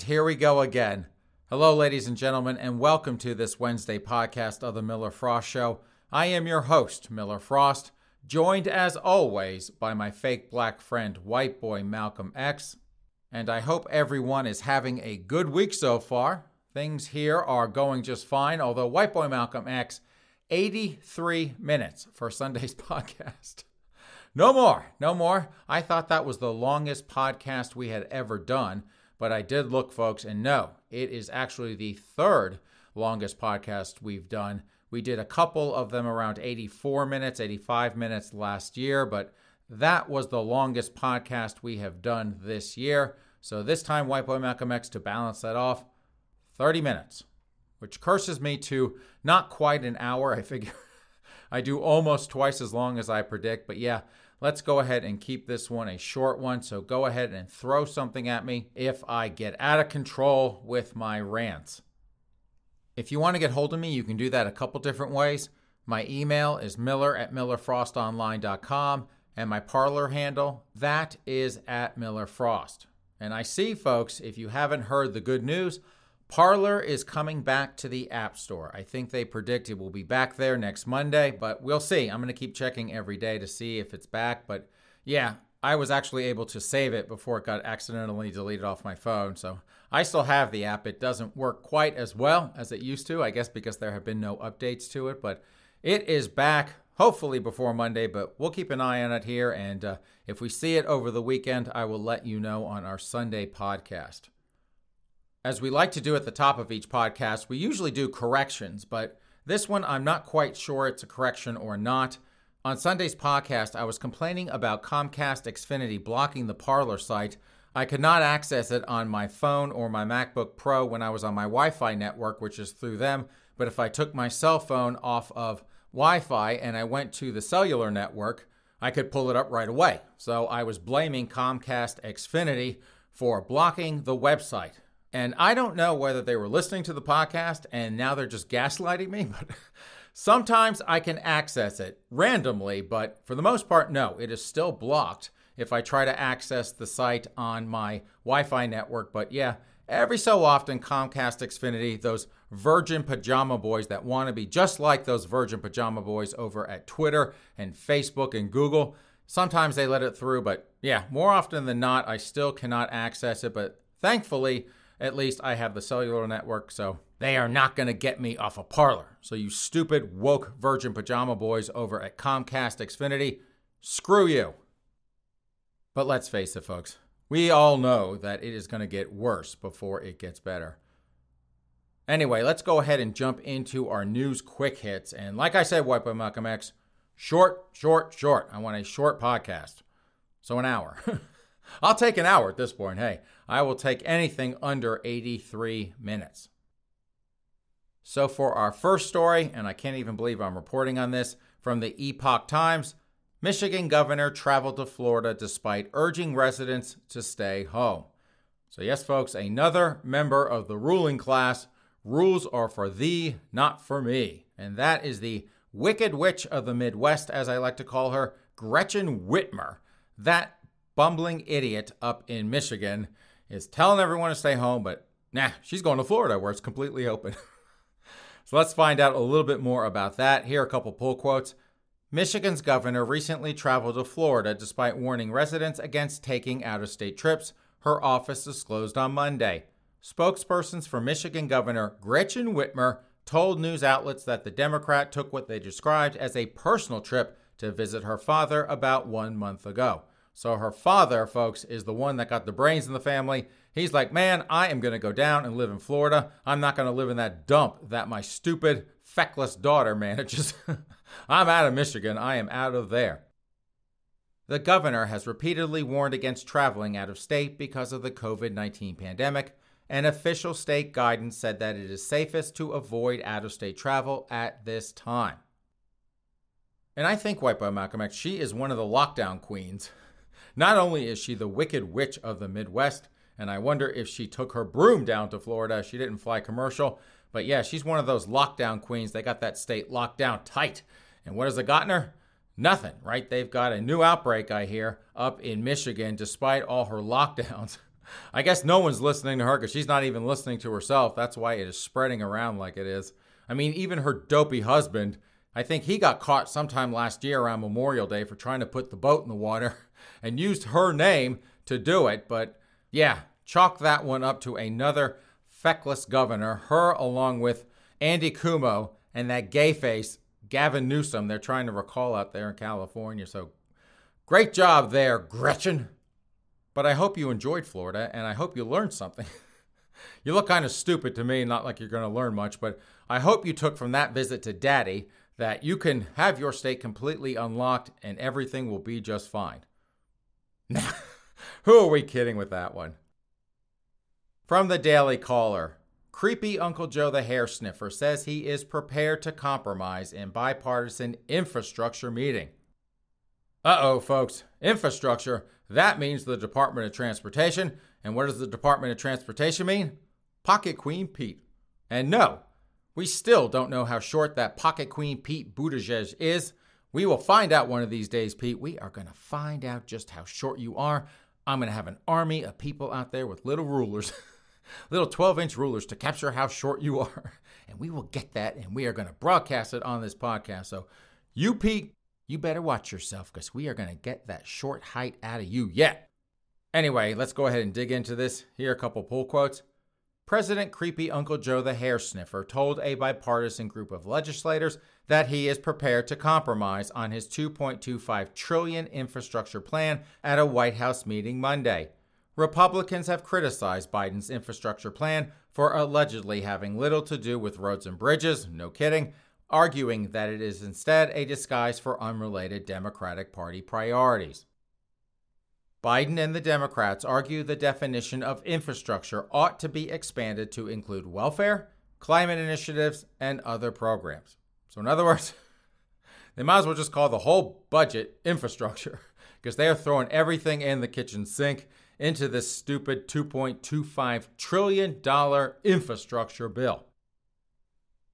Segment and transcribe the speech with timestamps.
[0.00, 1.08] And here we go again.
[1.50, 5.80] Hello, ladies and gentlemen, and welcome to this Wednesday podcast of The Miller Frost Show.
[6.10, 7.92] I am your host, Miller Frost,
[8.26, 12.78] joined as always by my fake black friend, white boy Malcolm X.
[13.30, 16.46] And I hope everyone is having a good week so far.
[16.72, 20.00] Things here are going just fine, although white boy Malcolm X,
[20.48, 23.64] 83 minutes for Sunday's podcast.
[24.34, 25.50] No more, no more.
[25.68, 28.84] I thought that was the longest podcast we had ever done.
[29.20, 32.58] But I did look, folks, and no, it is actually the third
[32.94, 34.62] longest podcast we've done.
[34.90, 39.34] We did a couple of them around 84 minutes, 85 minutes last year, but
[39.68, 43.18] that was the longest podcast we have done this year.
[43.42, 45.84] So this time, White Boy Malcolm X, to balance that off,
[46.56, 47.22] 30 minutes,
[47.78, 50.34] which curses me to not quite an hour.
[50.38, 50.72] I figure
[51.52, 54.00] I do almost twice as long as I predict, but yeah,
[54.40, 56.62] let's go ahead and keep this one a short one.
[56.62, 60.96] So go ahead and throw something at me if I get out of control with
[60.96, 61.82] my rants.
[62.96, 65.12] If you want to get hold of me, you can do that a couple different
[65.12, 65.48] ways.
[65.86, 69.06] My email is miller at millerfrostonline.com,
[69.36, 72.86] and my Parler handle, that is at millerfrost.
[73.18, 75.80] And I see, folks, if you haven't heard the good news,
[76.30, 78.70] Parler is coming back to the App Store.
[78.72, 82.06] I think they predict it will be back there next Monday, but we'll see.
[82.06, 84.46] I'm going to keep checking every day to see if it's back.
[84.46, 84.70] But
[85.04, 88.94] yeah, I was actually able to save it before it got accidentally deleted off my
[88.94, 89.34] phone.
[89.34, 89.58] So
[89.90, 90.86] I still have the app.
[90.86, 94.04] It doesn't work quite as well as it used to, I guess because there have
[94.04, 95.20] been no updates to it.
[95.20, 95.42] But
[95.82, 99.50] it is back, hopefully before Monday, but we'll keep an eye on it here.
[99.50, 99.96] And uh,
[100.28, 103.46] if we see it over the weekend, I will let you know on our Sunday
[103.46, 104.28] podcast.
[105.42, 108.84] As we like to do at the top of each podcast, we usually do corrections,
[108.84, 112.18] but this one I'm not quite sure it's a correction or not.
[112.62, 117.38] On Sunday's podcast, I was complaining about Comcast Xfinity blocking the Parler site.
[117.74, 121.24] I could not access it on my phone or my MacBook Pro when I was
[121.24, 123.24] on my Wi Fi network, which is through them.
[123.56, 125.64] But if I took my cell phone off of
[125.94, 128.46] Wi Fi and I went to the cellular network,
[128.82, 130.00] I could pull it up right away.
[130.18, 132.76] So I was blaming Comcast Xfinity
[133.10, 134.74] for blocking the website.
[135.12, 138.48] And I don't know whether they were listening to the podcast and now they're just
[138.48, 139.48] gaslighting me, but
[140.12, 144.72] sometimes I can access it randomly, but for the most part, no, it is still
[144.72, 149.12] blocked if I try to access the site on my Wi Fi network.
[149.12, 149.56] But yeah,
[149.88, 155.04] every so often, Comcast Xfinity, those virgin pajama boys that want to be just like
[155.04, 158.96] those virgin pajama boys over at Twitter and Facebook and Google,
[159.26, 160.42] sometimes they let it through.
[160.42, 163.52] But yeah, more often than not, I still cannot access it.
[163.52, 164.66] But thankfully,
[165.00, 168.36] at least I have the cellular network, so they are not going to get me
[168.36, 169.16] off a of Parler.
[169.20, 173.38] So, you stupid, woke virgin pajama boys over at Comcast Xfinity,
[173.80, 174.54] screw you.
[175.94, 176.98] But let's face it, folks,
[177.28, 180.78] we all know that it is going to get worse before it gets better.
[182.06, 185.12] Anyway, let's go ahead and jump into our news quick hits.
[185.12, 186.72] And like I said, White Boy Malcolm X,
[187.16, 188.48] short, short, short.
[188.52, 189.82] I want a short podcast.
[190.42, 190.98] So, an hour.
[191.82, 192.98] I'll take an hour at this point.
[192.98, 193.20] Hey,
[193.50, 196.50] I will take anything under 83 minutes.
[198.04, 201.80] So, for our first story, and I can't even believe I'm reporting on this from
[201.80, 202.94] the Epoch Times,
[203.42, 208.04] Michigan governor traveled to Florida despite urging residents to stay home.
[208.68, 211.66] So, yes, folks, another member of the ruling class.
[212.04, 214.46] Rules are for thee, not for me.
[214.56, 218.34] And that is the Wicked Witch of the Midwest, as I like to call her,
[218.54, 219.78] Gretchen Whitmer.
[220.16, 220.56] That
[220.94, 223.08] bumbling idiot up in Michigan
[223.50, 227.06] is telling everyone to stay home, but nah, she's going to Florida where it's completely
[227.06, 227.34] open.
[228.44, 230.46] so let's find out a little bit more about that.
[230.46, 231.54] Here are a couple pull quotes.
[232.12, 237.52] Michigan's governor recently traveled to Florida despite warning residents against taking out of state trips,
[237.80, 239.64] her office disclosed on Monday.
[240.02, 245.58] Spokespersons for Michigan Governor Gretchen Whitmer told news outlets that the Democrat took what they
[245.58, 250.02] described as a personal trip to visit her father about one month ago.
[250.40, 253.46] So her father, folks, is the one that got the brains in the family.
[253.74, 256.32] He's like, man, I am going to go down and live in Florida.
[256.46, 260.54] I'm not going to live in that dump that my stupid, feckless daughter manages.
[261.28, 262.16] I'm out of Michigan.
[262.16, 263.24] I am out of there.
[264.46, 268.96] The governor has repeatedly warned against traveling out of state because of the COVID 19
[268.96, 269.58] pandemic,
[269.90, 274.26] and official state guidance said that it is safest to avoid out of state travel
[274.30, 275.36] at this time.
[276.96, 279.90] And I think White Boy Malcolm X, she is one of the lockdown queens.
[280.56, 283.08] Not only is she the wicked witch of the Midwest,
[283.38, 285.82] and I wonder if she took her broom down to Florida.
[285.82, 286.98] She didn't fly commercial,
[287.32, 289.12] but yeah, she's one of those lockdown queens.
[289.12, 290.82] They got that state locked down tight.
[291.24, 292.14] And what has it gotten her?
[292.56, 293.28] Nothing, right?
[293.28, 297.78] They've got a new outbreak, I hear, up in Michigan, despite all her lockdowns.
[298.34, 301.14] I guess no one's listening to her because she's not even listening to herself.
[301.14, 303.12] That's why it is spreading around like it is.
[303.48, 305.16] I mean, even her dopey husband,
[305.54, 308.90] I think he got caught sometime last year around Memorial Day for trying to put
[308.90, 309.76] the boat in the water
[310.22, 312.26] and used her name to do it.
[312.28, 312.60] But
[312.90, 315.16] yeah, chalk that one up to another
[315.48, 317.64] feckless governor, her along with
[318.00, 320.18] Andy Cuomo and that gay face,
[320.48, 323.26] Gavin Newsom, they're trying to recall out there in California.
[323.26, 323.50] So
[324.26, 325.88] great job there, Gretchen.
[326.72, 329.26] But I hope you enjoyed Florida and I hope you learned something.
[330.24, 332.78] you look kind of stupid to me, not like you're going to learn much, but
[333.08, 336.80] I hope you took from that visit to Daddy that you can have your state
[336.80, 339.60] completely unlocked and everything will be just fine.
[341.64, 342.94] Who are we kidding with that one?
[344.46, 345.78] From the Daily Caller,
[346.12, 352.10] creepy Uncle Joe the hair sniffer says he is prepared to compromise in bipartisan infrastructure
[352.10, 352.48] meeting.
[353.64, 354.44] Uh oh, folks.
[354.60, 357.78] Infrastructure, that means the Department of Transportation.
[358.02, 359.92] And what does the Department of Transportation mean?
[360.42, 361.44] Pocket Queen Pete.
[361.90, 362.40] And no,
[362.94, 366.52] we still don't know how short that Pocket Queen Pete Buttigieg is.
[366.92, 368.60] We will find out one of these days, Pete.
[368.60, 371.06] We are going to find out just how short you are.
[371.46, 374.12] I'm going to have an army of people out there with little rulers,
[374.90, 377.32] little 12 inch rulers to capture how short you are.
[377.68, 380.66] And we will get that and we are going to broadcast it on this podcast.
[380.66, 380.86] So,
[381.34, 381.94] you, Pete,
[382.26, 385.46] you better watch yourself because we are going to get that short height out of
[385.46, 386.10] you yet.
[386.74, 388.44] Anyway, let's go ahead and dig into this.
[388.56, 389.62] Here are a couple pull quotes.
[390.30, 394.78] President Creepy Uncle Joe the Hair Sniffer told a bipartisan group of legislators
[395.08, 400.76] that he is prepared to compromise on his 2.25 trillion infrastructure plan at a White
[400.76, 401.88] House meeting Monday.
[402.36, 407.98] Republicans have criticized Biden's infrastructure plan for allegedly having little to do with roads and
[407.98, 409.14] bridges, no kidding,
[409.50, 414.46] arguing that it is instead a disguise for unrelated Democratic Party priorities.
[415.82, 421.06] Biden and the Democrats argue the definition of infrastructure ought to be expanded to include
[421.06, 424.36] welfare, climate initiatives, and other programs.
[424.68, 425.32] So, in other words,
[426.36, 429.00] they might as well just call the whole budget infrastructure
[429.42, 431.66] because they are throwing everything in the kitchen sink
[431.98, 436.84] into this stupid $2.25 trillion infrastructure bill.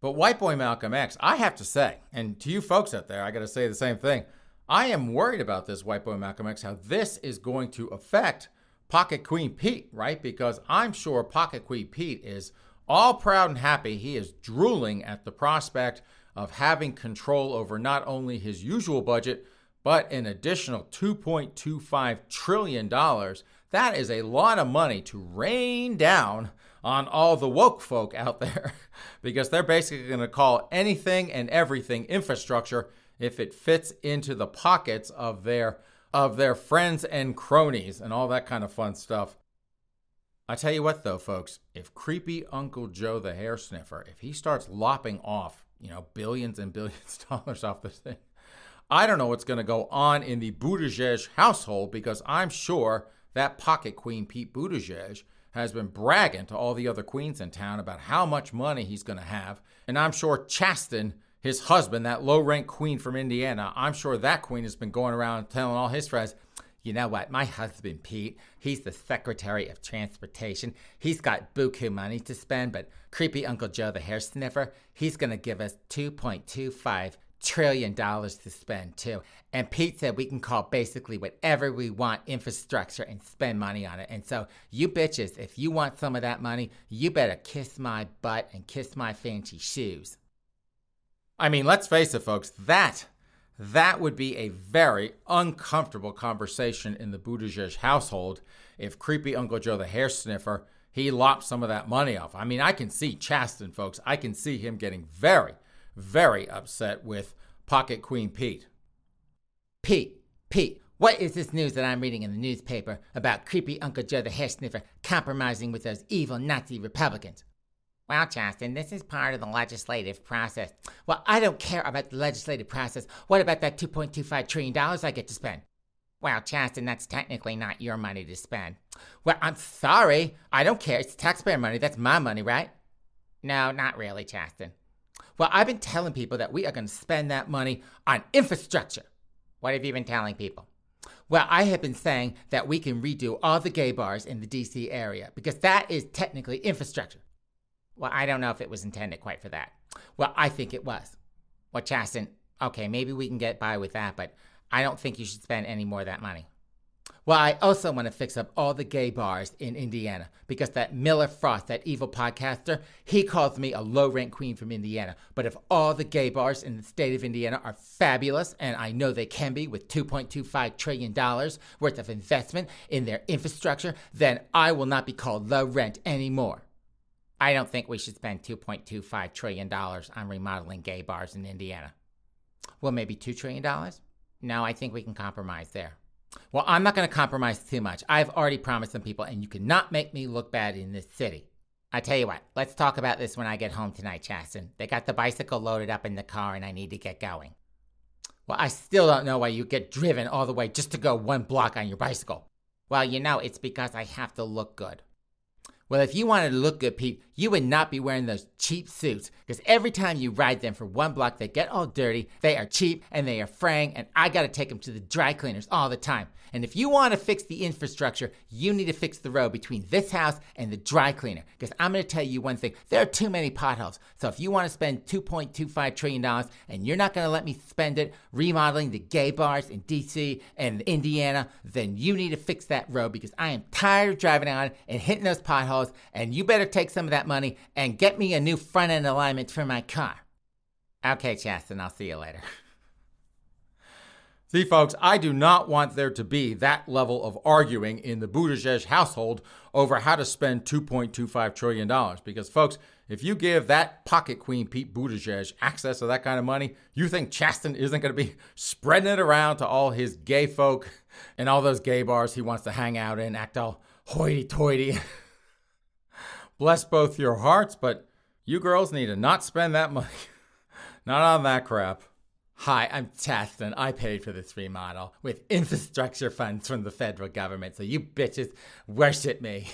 [0.01, 3.25] But White Boy Malcolm X, I have to say, and to you folks out there,
[3.25, 4.25] I got to say the same thing.
[4.69, 8.49] I am worried about this White Boy Malcolm X, how this is going to affect
[8.89, 10.21] Pocket Queen Pete, right?
[10.21, 12.51] Because I'm sure Pocket Queen Pete is
[12.89, 13.97] all proud and happy.
[13.97, 16.03] He is drooling at the prospect
[16.35, 19.47] of having control over not only his usual budget,
[19.85, 22.89] but an additional $2.25 trillion.
[22.89, 26.51] That is a lot of money to rain down
[26.83, 28.73] on all the woke folk out there
[29.23, 34.47] because they're basically going to call anything and everything infrastructure if it fits into the
[34.47, 35.79] pockets of their
[36.13, 39.37] of their friends and cronies and all that kind of fun stuff.
[40.49, 44.33] I tell you what though, folks, if creepy Uncle Joe the hair sniffer, if he
[44.33, 48.17] starts lopping off, you know, billions and billions of dollars off this thing,
[48.89, 53.09] I don't know what's going to go on in the Buttigieg household because I'm sure
[53.35, 57.81] that pocket queen Pete Buttigieg has been bragging to all the other queens in town
[57.81, 59.61] about how much money he's going to have.
[59.89, 61.15] And I'm sure Chasten,
[61.47, 65.15] his husband, that low rank queen from Indiana, I'm sure that queen has been going
[65.15, 66.35] around telling all his friends,
[66.83, 67.31] you know what?
[67.33, 70.73] My husband, Pete, he's the Secretary of Transportation.
[70.99, 75.31] He's got buku money to spend, but creepy Uncle Joe, the hair sniffer, he's going
[75.31, 79.23] to give us 2.25 trillion dollars to spend too.
[79.53, 84.01] And Pete said we can call basically whatever we want infrastructure and spend money on
[84.01, 84.09] it.
[84.11, 88.07] And so you bitches, if you want some of that money, you better kiss my
[88.23, 90.17] butt and kiss my fancy shoes.
[91.39, 93.07] I mean, let's face it, folks, that
[93.59, 98.41] that would be a very uncomfortable conversation in the Buttigieg household
[98.79, 100.67] if creepy Uncle Joe the hair sniffer
[100.97, 102.35] he lopped some of that money off.
[102.35, 104.01] I mean, I can see Chasten, folks.
[104.07, 105.53] I can see him getting very,
[105.95, 107.35] very upset with
[107.67, 108.67] Pocket Queen Pete.
[109.83, 114.05] Pete, Pete, what is this news that I'm reading in the newspaper about creepy Uncle
[114.05, 117.45] Joe the hair sniffer compromising with those evil Nazi Republicans?
[118.09, 120.73] Well, Chasten, this is part of the legislative process.
[121.07, 123.07] Well, I don't care about the legislative process.
[123.27, 125.63] What about that $2.25 trillion I get to spend?
[126.21, 128.77] Well, Chasten, that's technically not your money to spend.
[129.25, 130.37] Well, I'm sorry.
[130.53, 131.01] I don't care.
[131.01, 131.79] It's taxpayer money.
[131.79, 132.71] That's my money, right?
[133.43, 134.73] No, not really, Chasten.
[135.39, 139.05] Well, I've been telling people that we are going to spend that money on infrastructure.
[139.61, 140.67] What have you been telling people?
[141.29, 144.47] Well, I have been saying that we can redo all the gay bars in the
[144.47, 147.19] DC area because that is technically infrastructure.
[147.97, 149.73] Well, I don't know if it was intended quite for that.
[150.17, 151.17] Well, I think it was.
[151.73, 152.29] Well, Chasten,
[152.61, 154.35] okay, maybe we can get by with that, but
[154.71, 156.47] I don't think you should spend any more of that money.
[157.25, 160.95] Well, I also want to fix up all the gay bars in Indiana because that
[160.95, 165.17] Miller Frost, that evil podcaster, he calls me a low rent queen from Indiana.
[165.35, 168.93] But if all the gay bars in the state of Indiana are fabulous, and I
[168.93, 171.13] know they can be with $2.25 trillion
[171.81, 176.63] worth of investment in their infrastructure, then I will not be called low rent anymore.
[177.41, 181.93] I don't think we should spend $2.25 trillion on remodeling gay bars in Indiana.
[182.81, 183.63] Well, maybe $2 trillion?
[184.43, 185.95] No, I think we can compromise there.
[186.53, 188.05] Well, I'm not going to compromise too much.
[188.09, 191.47] I've already promised some people, and you cannot make me look bad in this city.
[191.93, 194.71] I tell you what, let's talk about this when I get home tonight, Chasten.
[194.77, 197.55] They got the bicycle loaded up in the car, and I need to get going.
[198.47, 201.15] Well, I still don't know why you get driven all the way just to go
[201.15, 202.49] one block on your bicycle.
[202.89, 205.03] Well, you know, it's because I have to look good.
[205.89, 208.89] Well, if you wanted to look good, Pete, you would not be wearing those cheap
[208.89, 212.29] suits because every time you ride them for one block, they get all dirty.
[212.41, 215.01] They are cheap and they are fraying, and I got to take them to the
[215.01, 216.29] dry cleaners all the time.
[216.53, 219.85] And if you want to fix the infrastructure, you need to fix the road between
[219.91, 223.07] this house and the dry cleaner because I'm to tell you one thing there are
[223.07, 223.99] too many potholes.
[224.17, 227.99] So if you want to spend $2.25 trillion and you're not to let me spend
[227.99, 232.87] it remodeling the gay bars in DC and Indiana, then you need to fix that
[232.89, 235.93] road because I am tired of driving on it and hitting those potholes.
[236.13, 239.07] And you better take some of that money and get me a new front end
[239.07, 240.17] alignment for my car.
[241.05, 242.43] Okay, Chasten, I'll see you later.
[244.49, 248.29] See, folks, I do not want there to be that level of arguing in the
[248.29, 249.43] Buttigieg household
[249.75, 252.17] over how to spend $2.25 trillion.
[252.25, 252.79] Because, folks,
[253.09, 257.09] if you give that pocket queen, Pete Buttigieg, access to that kind of money, you
[257.09, 260.89] think Chasten isn't going to be spreading it around to all his gay folk
[261.37, 264.99] and all those gay bars he wants to hang out in, act all hoity toity.
[266.59, 268.09] Bless both your hearts, but
[268.45, 270.07] you girls need to not spend that money.
[271.07, 272.03] not on that crap.
[272.61, 273.75] Hi, I'm Chasten.
[273.77, 278.49] I paid for this remodel with infrastructure funds from the federal government, so you bitches
[278.87, 279.69] worship me.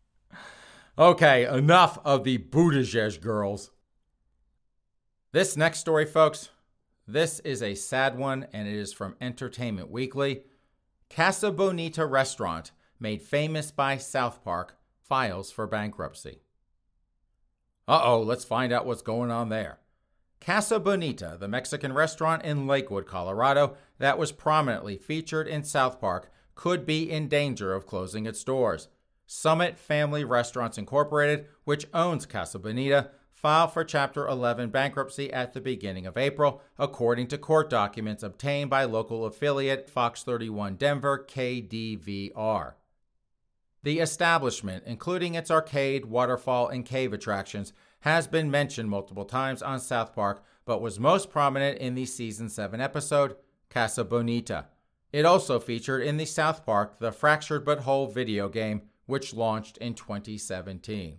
[0.98, 3.70] okay, enough of the Buttigieg girls.
[5.32, 6.48] This next story, folks,
[7.06, 10.44] this is a sad one, and it is from Entertainment Weekly.
[11.10, 14.79] Casa Bonita restaurant, made famous by South Park,
[15.10, 16.38] files for bankruptcy.
[17.88, 19.80] Uh oh, let's find out what's going on there.
[20.40, 26.30] Casa Bonita, the Mexican restaurant in Lakewood, Colorado, that was prominently featured in South Park,
[26.54, 28.86] could be in danger of closing its doors.
[29.26, 35.60] Summit Family Restaurants Incorporated, which owns Casa Bonita, filed for Chapter 11 bankruptcy at the
[35.60, 42.74] beginning of April, according to court documents obtained by local affiliate Fox 31 Denver KDVR.
[43.82, 49.80] The establishment, including its arcade, waterfall, and cave attractions, has been mentioned multiple times on
[49.80, 53.36] South Park, but was most prominent in the season 7 episode,
[53.70, 54.66] Casa Bonita.
[55.12, 59.76] It also featured in the South Park The Fractured But Whole video game, which launched
[59.78, 61.18] in 2017.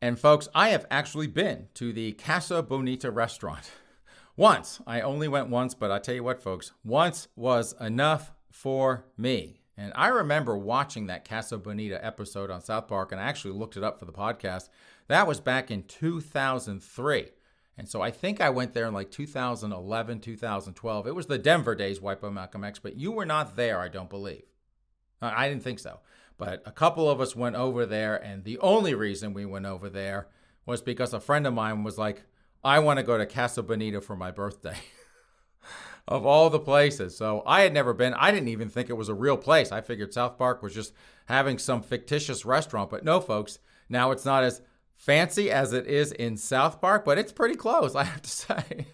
[0.00, 3.70] And folks, I have actually been to the Casa Bonita restaurant.
[4.36, 4.80] Once.
[4.86, 9.63] I only went once, but I tell you what, folks, once was enough for me.
[9.76, 13.76] And I remember watching that Casa Bonita episode on South Park, and I actually looked
[13.76, 14.68] it up for the podcast.
[15.08, 17.30] That was back in 2003.
[17.76, 21.06] And so I think I went there in like 2011, 2012.
[21.06, 24.10] It was the Denver days, Boy Malcolm X, but you were not there, I don't
[24.10, 24.44] believe.
[25.20, 26.00] Uh, I didn't think so.
[26.36, 29.88] But a couple of us went over there, and the only reason we went over
[29.88, 30.28] there
[30.66, 32.22] was because a friend of mine was like,
[32.62, 34.76] I want to go to Casa Bonita for my birthday.
[36.06, 37.16] of all the places.
[37.16, 38.14] So I had never been.
[38.14, 39.72] I didn't even think it was a real place.
[39.72, 40.92] I figured South Park was just
[41.26, 42.90] having some fictitious restaurant.
[42.90, 43.58] But no, folks,
[43.88, 44.60] now it's not as
[44.96, 48.86] fancy as it is in South Park, but it's pretty close, I have to say.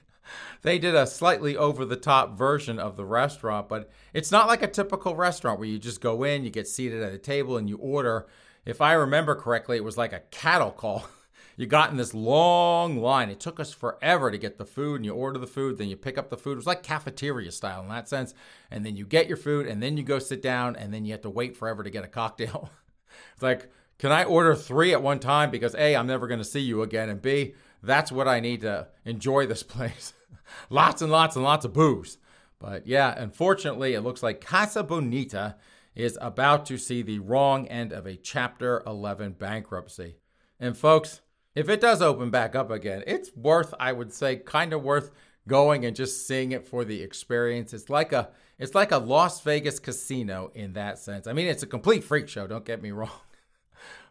[0.63, 4.63] they did a slightly over the top version of the restaurant, but it's not like
[4.63, 7.69] a typical restaurant where you just go in, you get seated at a table, and
[7.69, 8.27] you order.
[8.65, 11.07] If I remember correctly, it was like a cattle call.
[11.61, 13.29] you got in this long line.
[13.29, 15.97] It took us forever to get the food, and you order the food, then you
[15.97, 16.53] pick up the food.
[16.53, 18.33] It was like cafeteria style in that sense.
[18.71, 21.13] And then you get your food, and then you go sit down, and then you
[21.13, 22.71] have to wait forever to get a cocktail.
[23.35, 25.51] it's like, can I order three at one time?
[25.51, 27.53] Because A, I'm never going to see you again, and B,
[27.83, 30.15] that's what I need to enjoy this place.
[30.71, 32.17] lots and lots and lots of booze.
[32.59, 35.57] But yeah, unfortunately, it looks like Casa Bonita
[35.95, 40.17] is about to see the wrong end of a Chapter 11 bankruptcy.
[40.59, 41.21] And folks,
[41.55, 45.11] if it does open back up again, it's worth, I would say, kind of worth
[45.49, 47.73] going and just seeing it for the experience.
[47.73, 51.27] It's like a it's like a Las Vegas casino in that sense.
[51.27, 53.11] I mean, it's a complete freak show, don't get me wrong.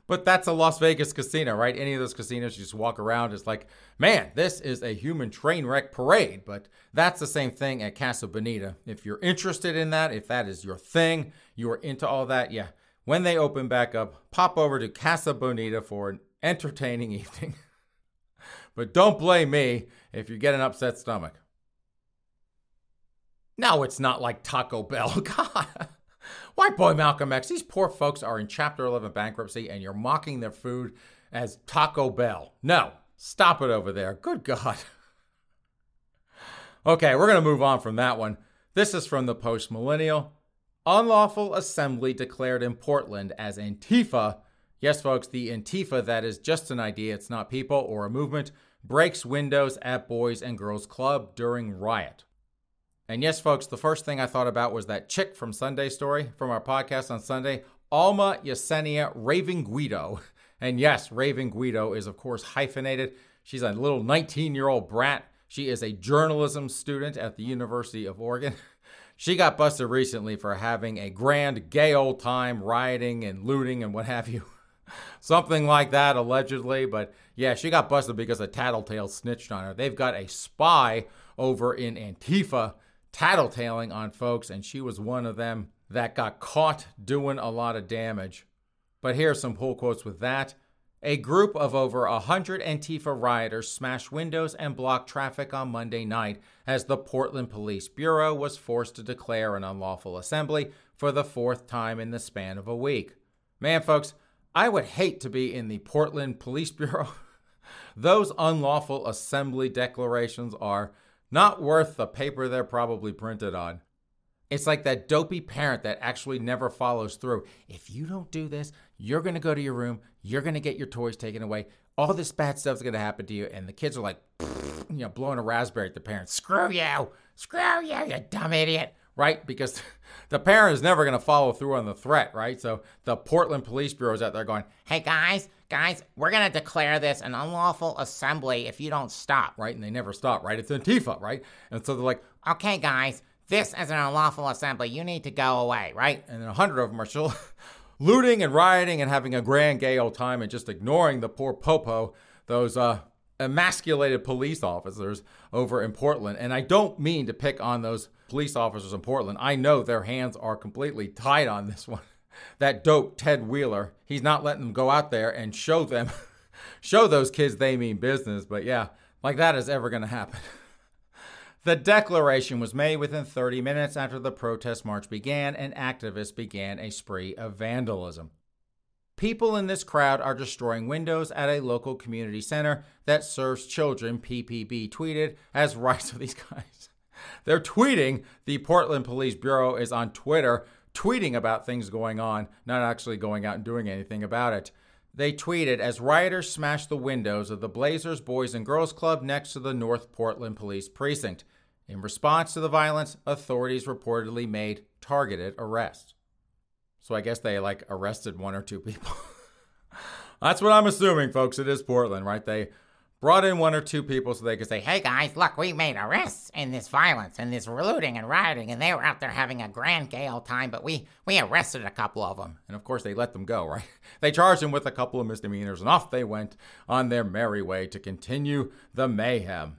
[0.07, 1.77] But that's a Las Vegas casino, right?
[1.77, 3.67] Any of those casinos, you just walk around, it's like,
[3.99, 6.41] man, this is a human train wreck parade.
[6.47, 8.75] But that's the same thing at Casa Bonita.
[8.87, 12.51] If you're interested in that, if that is your thing, you are into all that,
[12.51, 12.69] yeah.
[13.05, 17.55] When they open back up, pop over to Casa Bonita for an entertaining evening.
[18.75, 21.33] but don't blame me if you get an upset stomach.
[23.57, 25.19] No, it's not like Taco Bell.
[25.21, 25.67] God.
[26.55, 30.39] White boy Malcolm X, these poor folks are in Chapter 11 bankruptcy and you're mocking
[30.39, 30.93] their food
[31.31, 32.53] as Taco Bell.
[32.61, 34.13] No, stop it over there.
[34.13, 34.77] Good God.
[36.85, 38.37] okay, we're going to move on from that one.
[38.73, 40.33] This is from the Post Millennial.
[40.85, 44.37] Unlawful assembly declared in Portland as Antifa.
[44.81, 48.51] Yes, folks, the Antifa that is just an idea, it's not people or a movement,
[48.83, 52.23] breaks windows at Boys and Girls Club during riot.
[53.09, 56.31] And yes, folks, the first thing I thought about was that chick from Sunday Story
[56.37, 60.21] from our podcast on Sunday, Alma Yesenia Raven Guido.
[60.61, 63.13] And yes, Raven Guido is, of course, hyphenated.
[63.43, 65.23] She's a little 19 year old brat.
[65.47, 68.55] She is a journalism student at the University of Oregon.
[69.15, 73.93] She got busted recently for having a grand gay old time rioting and looting and
[73.93, 74.43] what have you.
[75.19, 76.85] Something like that, allegedly.
[76.85, 79.73] But yeah, she got busted because a tattletale snitched on her.
[79.73, 81.05] They've got a spy
[81.37, 82.73] over in Antifa
[83.13, 87.75] tattletaling on folks, and she was one of them that got caught doing a lot
[87.75, 88.45] of damage.
[89.01, 90.55] But here are some pull quotes with that.
[91.01, 96.41] A group of over 100 Antifa rioters smashed windows and blocked traffic on Monday night
[96.67, 101.67] as the Portland Police Bureau was forced to declare an unlawful assembly for the fourth
[101.67, 103.15] time in the span of a week.
[103.61, 104.13] Man, folks,
[104.55, 107.09] I would hate to be in the Portland Police Bureau.
[107.95, 110.91] Those unlawful assembly declarations are
[111.31, 113.81] not worth the paper they're probably printed on.
[114.49, 117.45] It's like that dopey parent that actually never follows through.
[117.67, 120.59] If you don't do this, you're going to go to your room, you're going to
[120.59, 121.67] get your toys taken away.
[121.97, 123.45] All this bad stuff's going to happen to you.
[123.45, 126.33] And the kids are like, you know, blowing a raspberry at the parents.
[126.33, 127.09] Screw you.
[127.35, 128.95] Screw you, you dumb idiot.
[129.15, 129.45] Right?
[129.45, 129.81] Because
[130.29, 132.59] the parent is never going to follow through on the threat, right?
[132.59, 136.59] So the Portland Police Bureau is out there going, hey guys, guys, we're going to
[136.59, 139.73] declare this an unlawful assembly if you don't stop, right?
[139.73, 140.59] And they never stop, right?
[140.59, 141.43] It's Antifa, right?
[141.71, 144.89] And so they're like, okay, guys, this is an unlawful assembly.
[144.89, 146.23] You need to go away, right?
[146.27, 147.33] And a hundred of them are still
[147.99, 151.53] looting and rioting and having a grand gay old time and just ignoring the poor
[151.53, 152.13] popo,
[152.47, 152.99] those uh,
[153.39, 156.37] emasculated police officers over in Portland.
[156.39, 159.37] And I don't mean to pick on those police officers in Portland.
[159.41, 162.01] I know their hands are completely tied on this one
[162.59, 163.93] that dope Ted Wheeler.
[164.05, 166.09] He's not letting them go out there and show them,
[166.81, 168.45] show those kids they mean business.
[168.45, 168.89] But yeah,
[169.23, 170.39] like that is ever going to happen.
[171.65, 176.79] The declaration was made within 30 minutes after the protest march began and activists began
[176.79, 178.31] a spree of vandalism.
[179.17, 184.19] People in this crowd are destroying windows at a local community center that serves children,
[184.19, 186.78] PPB tweeted as rights of these guys.
[187.45, 188.23] They're tweeting.
[188.45, 193.45] The Portland Police Bureau is on Twitter tweeting about things going on, not actually going
[193.45, 194.71] out and doing anything about it.
[195.13, 199.53] They tweeted as rioters smashed the windows of the Blazers Boys and Girls Club next
[199.53, 201.43] to the North Portland Police Precinct.
[201.87, 206.13] In response to the violence, authorities reportedly made targeted arrests.
[207.01, 209.11] So I guess they like arrested one or two people.
[210.41, 211.59] That's what I'm assuming, folks.
[211.59, 212.45] It is Portland, right?
[212.45, 212.69] They
[213.21, 215.95] brought in one or two people so they could say, Hey guys, look, we made
[215.97, 219.61] arrests in this violence and this looting and rioting, and they were out there having
[219.61, 222.59] a grand gay old time, but we, we arrested a couple of them.
[222.67, 223.83] and of course they let them go, right?
[224.21, 226.55] They charged them with a couple of misdemeanors and off they went
[226.87, 229.77] on their merry way to continue the mayhem.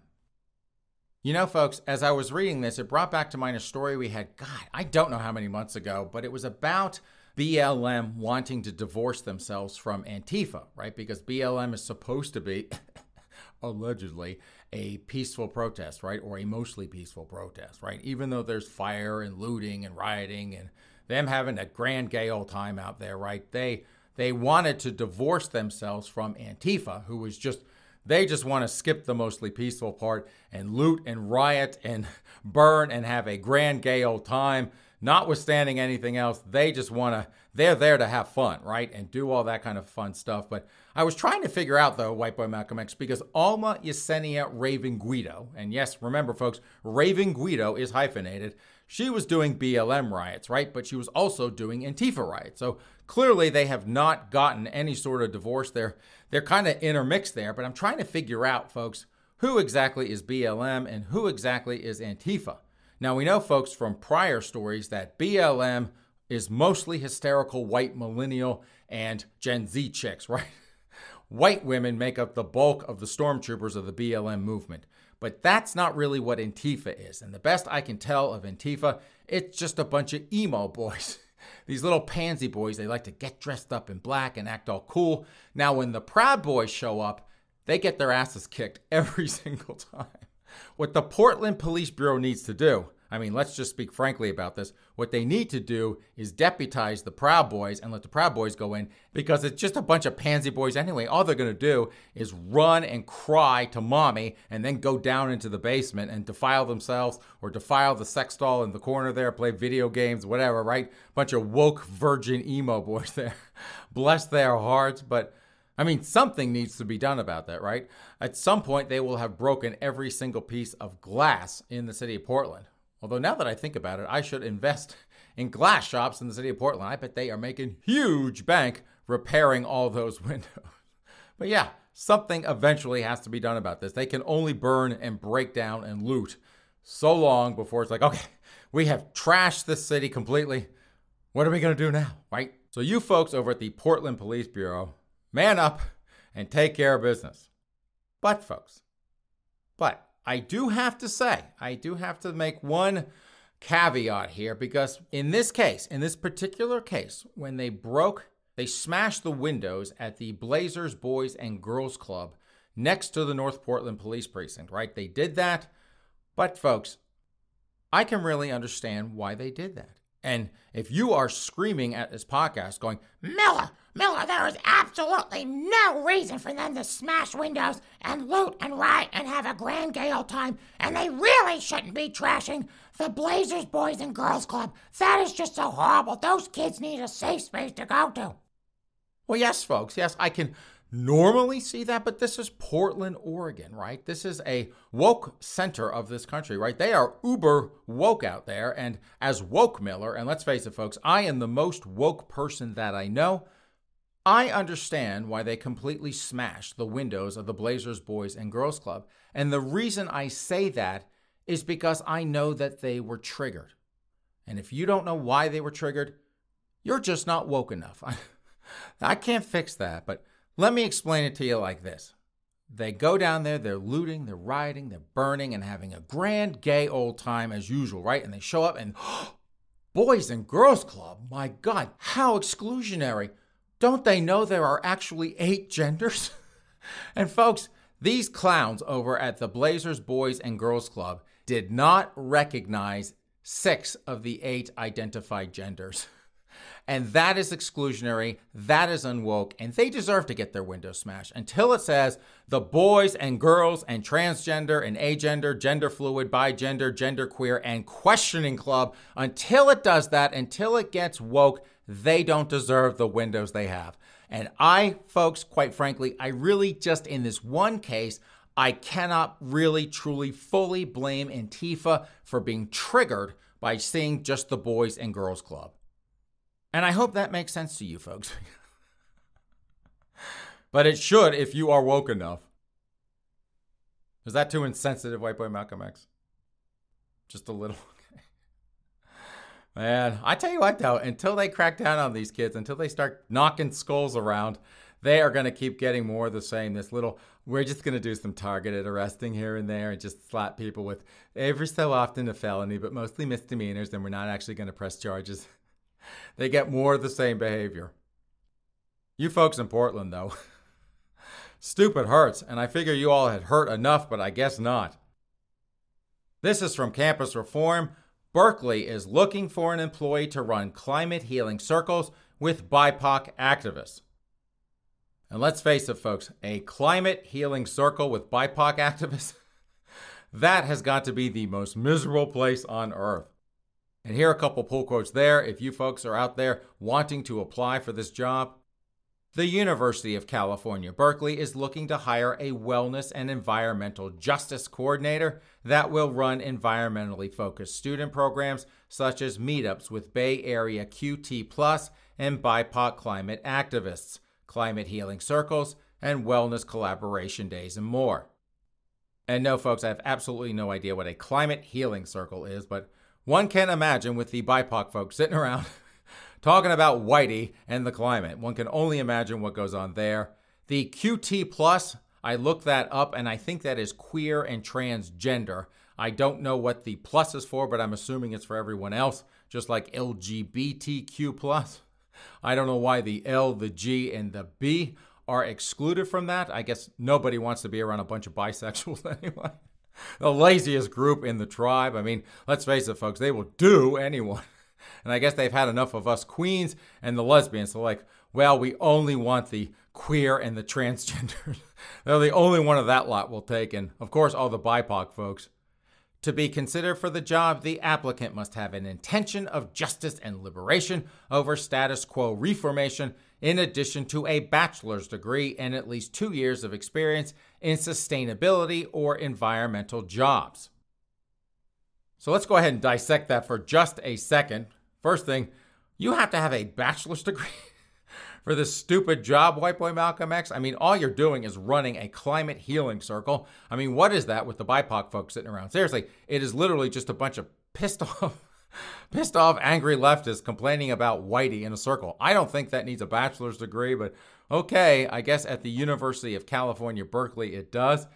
[1.23, 3.95] You know, folks, as I was reading this, it brought back to mind a story
[3.95, 7.01] we had, God, I don't know how many months ago, but it was about
[7.37, 10.97] BLM wanting to divorce themselves from Antifa, right?
[10.97, 12.69] Because BLM is supposed to be,
[13.63, 14.39] allegedly,
[14.73, 16.21] a peaceful protest, right?
[16.23, 18.01] Or a mostly peaceful protest, right?
[18.03, 20.71] Even though there's fire and looting and rioting and
[21.09, 23.51] them having a grand gay old time out there, right?
[23.51, 23.85] They
[24.17, 27.61] they wanted to divorce themselves from Antifa, who was just
[28.07, 32.07] they just want to skip the mostly peaceful part and loot and riot and
[32.45, 34.71] burn and have a grand gay old time.
[35.01, 38.93] Notwithstanding anything else, they just want to, they're there to have fun, right?
[38.93, 40.49] And do all that kind of fun stuff.
[40.49, 44.49] But I was trying to figure out, though, White Boy Malcolm X, because Alma Yesenia
[44.53, 48.55] Raven Guido, and yes, remember, folks, Raven Guido is hyphenated.
[48.87, 50.73] She was doing BLM riots, right?
[50.73, 52.59] But she was also doing Antifa riots.
[52.59, 55.71] So clearly they have not gotten any sort of divorce.
[55.71, 55.97] They're,
[56.31, 57.53] they're kind of intermixed there.
[57.53, 59.07] But I'm trying to figure out, folks,
[59.39, 62.59] who exactly is BLM and who exactly is Antifa.
[62.99, 65.91] Now, we know, folks, from prior stories that BLM
[66.31, 70.47] is mostly hysterical white millennial and Gen Z chicks, right?
[71.29, 74.87] White women make up the bulk of the stormtroopers of the BLM movement.
[75.21, 77.21] But that's not really what Antifa is.
[77.21, 81.19] And the best I can tell of Antifa, it's just a bunch of emo boys.
[81.67, 84.85] These little pansy boys, they like to get dressed up in black and act all
[84.89, 85.27] cool.
[85.55, 87.29] Now, when the Proud Boys show up,
[87.67, 90.07] they get their asses kicked every single time.
[90.77, 94.57] What the Portland Police Bureau needs to do, I mean, let's just speak frankly about
[94.57, 94.73] this.
[95.01, 98.55] What they need to do is deputize the Proud Boys and let the Proud Boys
[98.55, 101.07] go in because it's just a bunch of pansy boys anyway.
[101.07, 105.31] All they're going to do is run and cry to mommy and then go down
[105.31, 109.33] into the basement and defile themselves or defile the sex doll in the corner there,
[109.33, 110.93] play video games, whatever, right?
[111.15, 113.37] Bunch of woke virgin emo boys there.
[113.93, 115.35] Bless their hearts, but.
[115.79, 117.89] I mean, something needs to be done about that, right?
[118.21, 122.17] At some point, they will have broken every single piece of glass in the city
[122.17, 122.67] of Portland.
[123.03, 124.97] Although, now that I think about it, I should invest
[125.37, 126.89] in glass shops in the city of Portland.
[126.89, 130.49] I bet they are making huge bank repairing all those windows.
[131.39, 133.93] But yeah, something eventually has to be done about this.
[133.93, 136.37] They can only burn and break down and loot
[136.83, 138.27] so long before it's like, okay,
[138.73, 140.67] we have trashed this city completely.
[141.33, 142.53] What are we going to do now, right?
[142.71, 144.95] So, you folks over at the Portland Police Bureau,
[145.33, 145.81] man up
[146.35, 147.51] and take care of business.
[148.21, 148.83] But, folks,
[149.77, 153.07] but I do have to say, I do have to make one
[153.61, 159.23] caveat here because in this case, in this particular case, when they broke, they smashed
[159.23, 162.35] the windows at the Blazers Boys and Girls Club
[162.77, 164.95] next to the North Portland Police Precinct, right?
[164.95, 165.73] They did that.
[166.37, 166.99] But, folks,
[167.93, 169.99] I can really understand why they did that.
[170.23, 176.05] And if you are screaming at this podcast going, Miller, Miller, there is absolutely no
[176.05, 180.13] reason for them to smash windows and loot and riot and have a grand gay
[180.13, 184.75] old time, and they really shouldn't be trashing the Blazers Boys and Girls Club.
[184.99, 186.17] That is just so horrible.
[186.17, 188.35] Those kids need a safe space to go to.
[189.27, 189.97] Well, yes, folks.
[189.97, 190.55] Yes, I can
[190.93, 194.05] normally see that, but this is Portland, Oregon, right?
[194.07, 196.79] This is a woke center of this country, right?
[196.79, 198.77] They are uber woke out there.
[198.79, 202.75] And as woke Miller, and let's face it, folks, I am the most woke person
[202.75, 203.47] that I know.
[204.25, 209.07] I understand why they completely smashed the windows of the Blazers Boys and Girls Club.
[209.35, 211.09] And the reason I say that
[211.47, 213.73] is because I know that they were triggered.
[214.47, 216.15] And if you don't know why they were triggered,
[216.83, 218.03] you're just not woke enough.
[219.01, 220.23] I can't fix that, but
[220.57, 222.15] let me explain it to you like this.
[222.73, 226.87] They go down there, they're looting, they're rioting, they're burning, and having a grand gay
[226.87, 228.23] old time as usual, right?
[228.23, 228.95] And they show up and,
[229.93, 233.31] Boys and Girls Club, my God, how exclusionary.
[233.81, 236.31] Don't they know there are actually eight genders?
[237.17, 243.15] and folks, these clowns over at the Blazers Boys and Girls Club did not recognize
[243.43, 246.07] six of the eight identified genders.
[246.89, 251.33] And that is exclusionary, that is unwoke, and they deserve to get their windows smashed
[251.37, 257.63] until it says the boys and girls and transgender and agender, gender fluid, bigender, Queer
[257.65, 258.95] and questioning club.
[259.17, 263.97] Until it does that, until it gets woke, they don't deserve the windows they have.
[264.29, 268.21] And I, folks, quite frankly, I really just in this one case,
[268.57, 274.97] I cannot really truly fully blame Antifa for being triggered by seeing just the Boys
[274.97, 275.73] and Girls Club.
[276.73, 278.33] And I hope that makes sense to you folks.
[280.73, 282.41] but it should if you are woke enough.
[284.27, 286.07] Is that too insensitive, white boy Malcolm X?
[287.29, 287.77] Just a little.
[289.81, 292.87] Man, I tell you what though, until they crack down on these kids, until they
[292.87, 294.59] start knocking skulls around,
[295.01, 296.75] they are going to keep getting more of the same.
[296.75, 300.29] This little, we're just going to do some targeted arresting here and there and just
[300.29, 301.03] slap people with
[301.35, 304.99] every so often a felony, but mostly misdemeanors, and we're not actually going to press
[304.99, 305.49] charges.
[306.37, 307.91] they get more of the same behavior.
[309.17, 310.35] You folks in Portland, though,
[311.59, 314.99] stupid hurts, and I figure you all had hurt enough, but I guess not.
[316.43, 317.93] This is from Campus Reform.
[318.33, 324.03] Berkeley is looking for an employee to run climate healing circles with BIPOC activists.
[325.29, 329.35] And let's face it, folks, a climate healing circle with BIPOC activists,
[330.33, 333.27] that has got to be the most miserable place on earth.
[334.05, 337.23] And here are a couple pull quotes there if you folks are out there wanting
[337.25, 338.55] to apply for this job.
[339.37, 345.41] The University of California, Berkeley is looking to hire a wellness and environmental justice coordinator
[345.65, 351.91] that will run environmentally focused student programs such as meetups with Bay Area QT Plus
[352.19, 358.27] and BIPOC climate activists, climate healing circles, and wellness collaboration days, and more.
[359.29, 362.91] And no, folks, I have absolutely no idea what a climate healing circle is, but
[363.25, 365.67] one can imagine with the BIPOC folks sitting around
[366.43, 368.39] talking about Whitey and the climate.
[368.39, 370.31] One can only imagine what goes on there.
[370.67, 375.67] The QT plus, I looked that up and I think that is queer and transgender.
[375.99, 379.23] I don't know what the plus is for, but I'm assuming it's for everyone else,
[379.49, 381.81] just like LGBTQ plus.
[382.43, 384.97] I don't know why the L, the G, and the B
[385.29, 386.53] are excluded from that.
[386.53, 389.51] I guess nobody wants to be around a bunch of bisexuals anyway.
[390.19, 391.95] the laziest group in the tribe.
[391.97, 394.43] I mean, let's face it, folks, they will do anyone.
[395.05, 397.73] And I guess they've had enough of us queens and the lesbians.
[397.73, 401.57] So, like, well, we only want the queer and the transgender.
[402.05, 403.73] They're the only one of that lot we'll take.
[403.73, 405.49] And of course, all the BIPOC folks.
[406.23, 410.43] To be considered for the job, the applicant must have an intention of justice and
[410.43, 416.35] liberation over status quo reformation, in addition to a bachelor's degree and at least two
[416.35, 420.69] years of experience in sustainability or environmental jobs.
[422.21, 424.67] So let's go ahead and dissect that for just a second.
[425.03, 425.49] First thing,
[425.97, 427.47] you have to have a bachelor's degree
[428.45, 430.53] for this stupid job, white boy Malcolm X.
[430.53, 433.49] I mean, all you're doing is running a climate healing circle.
[433.71, 435.71] I mean, what is that with the BIPOC folks sitting around?
[435.71, 438.39] Seriously, it is literally just a bunch of pissed off,
[439.11, 442.19] pissed off, angry leftists complaining about Whitey in a circle.
[442.21, 444.15] I don't think that needs a bachelor's degree, but
[444.51, 448.07] okay, I guess at the University of California, Berkeley, it does.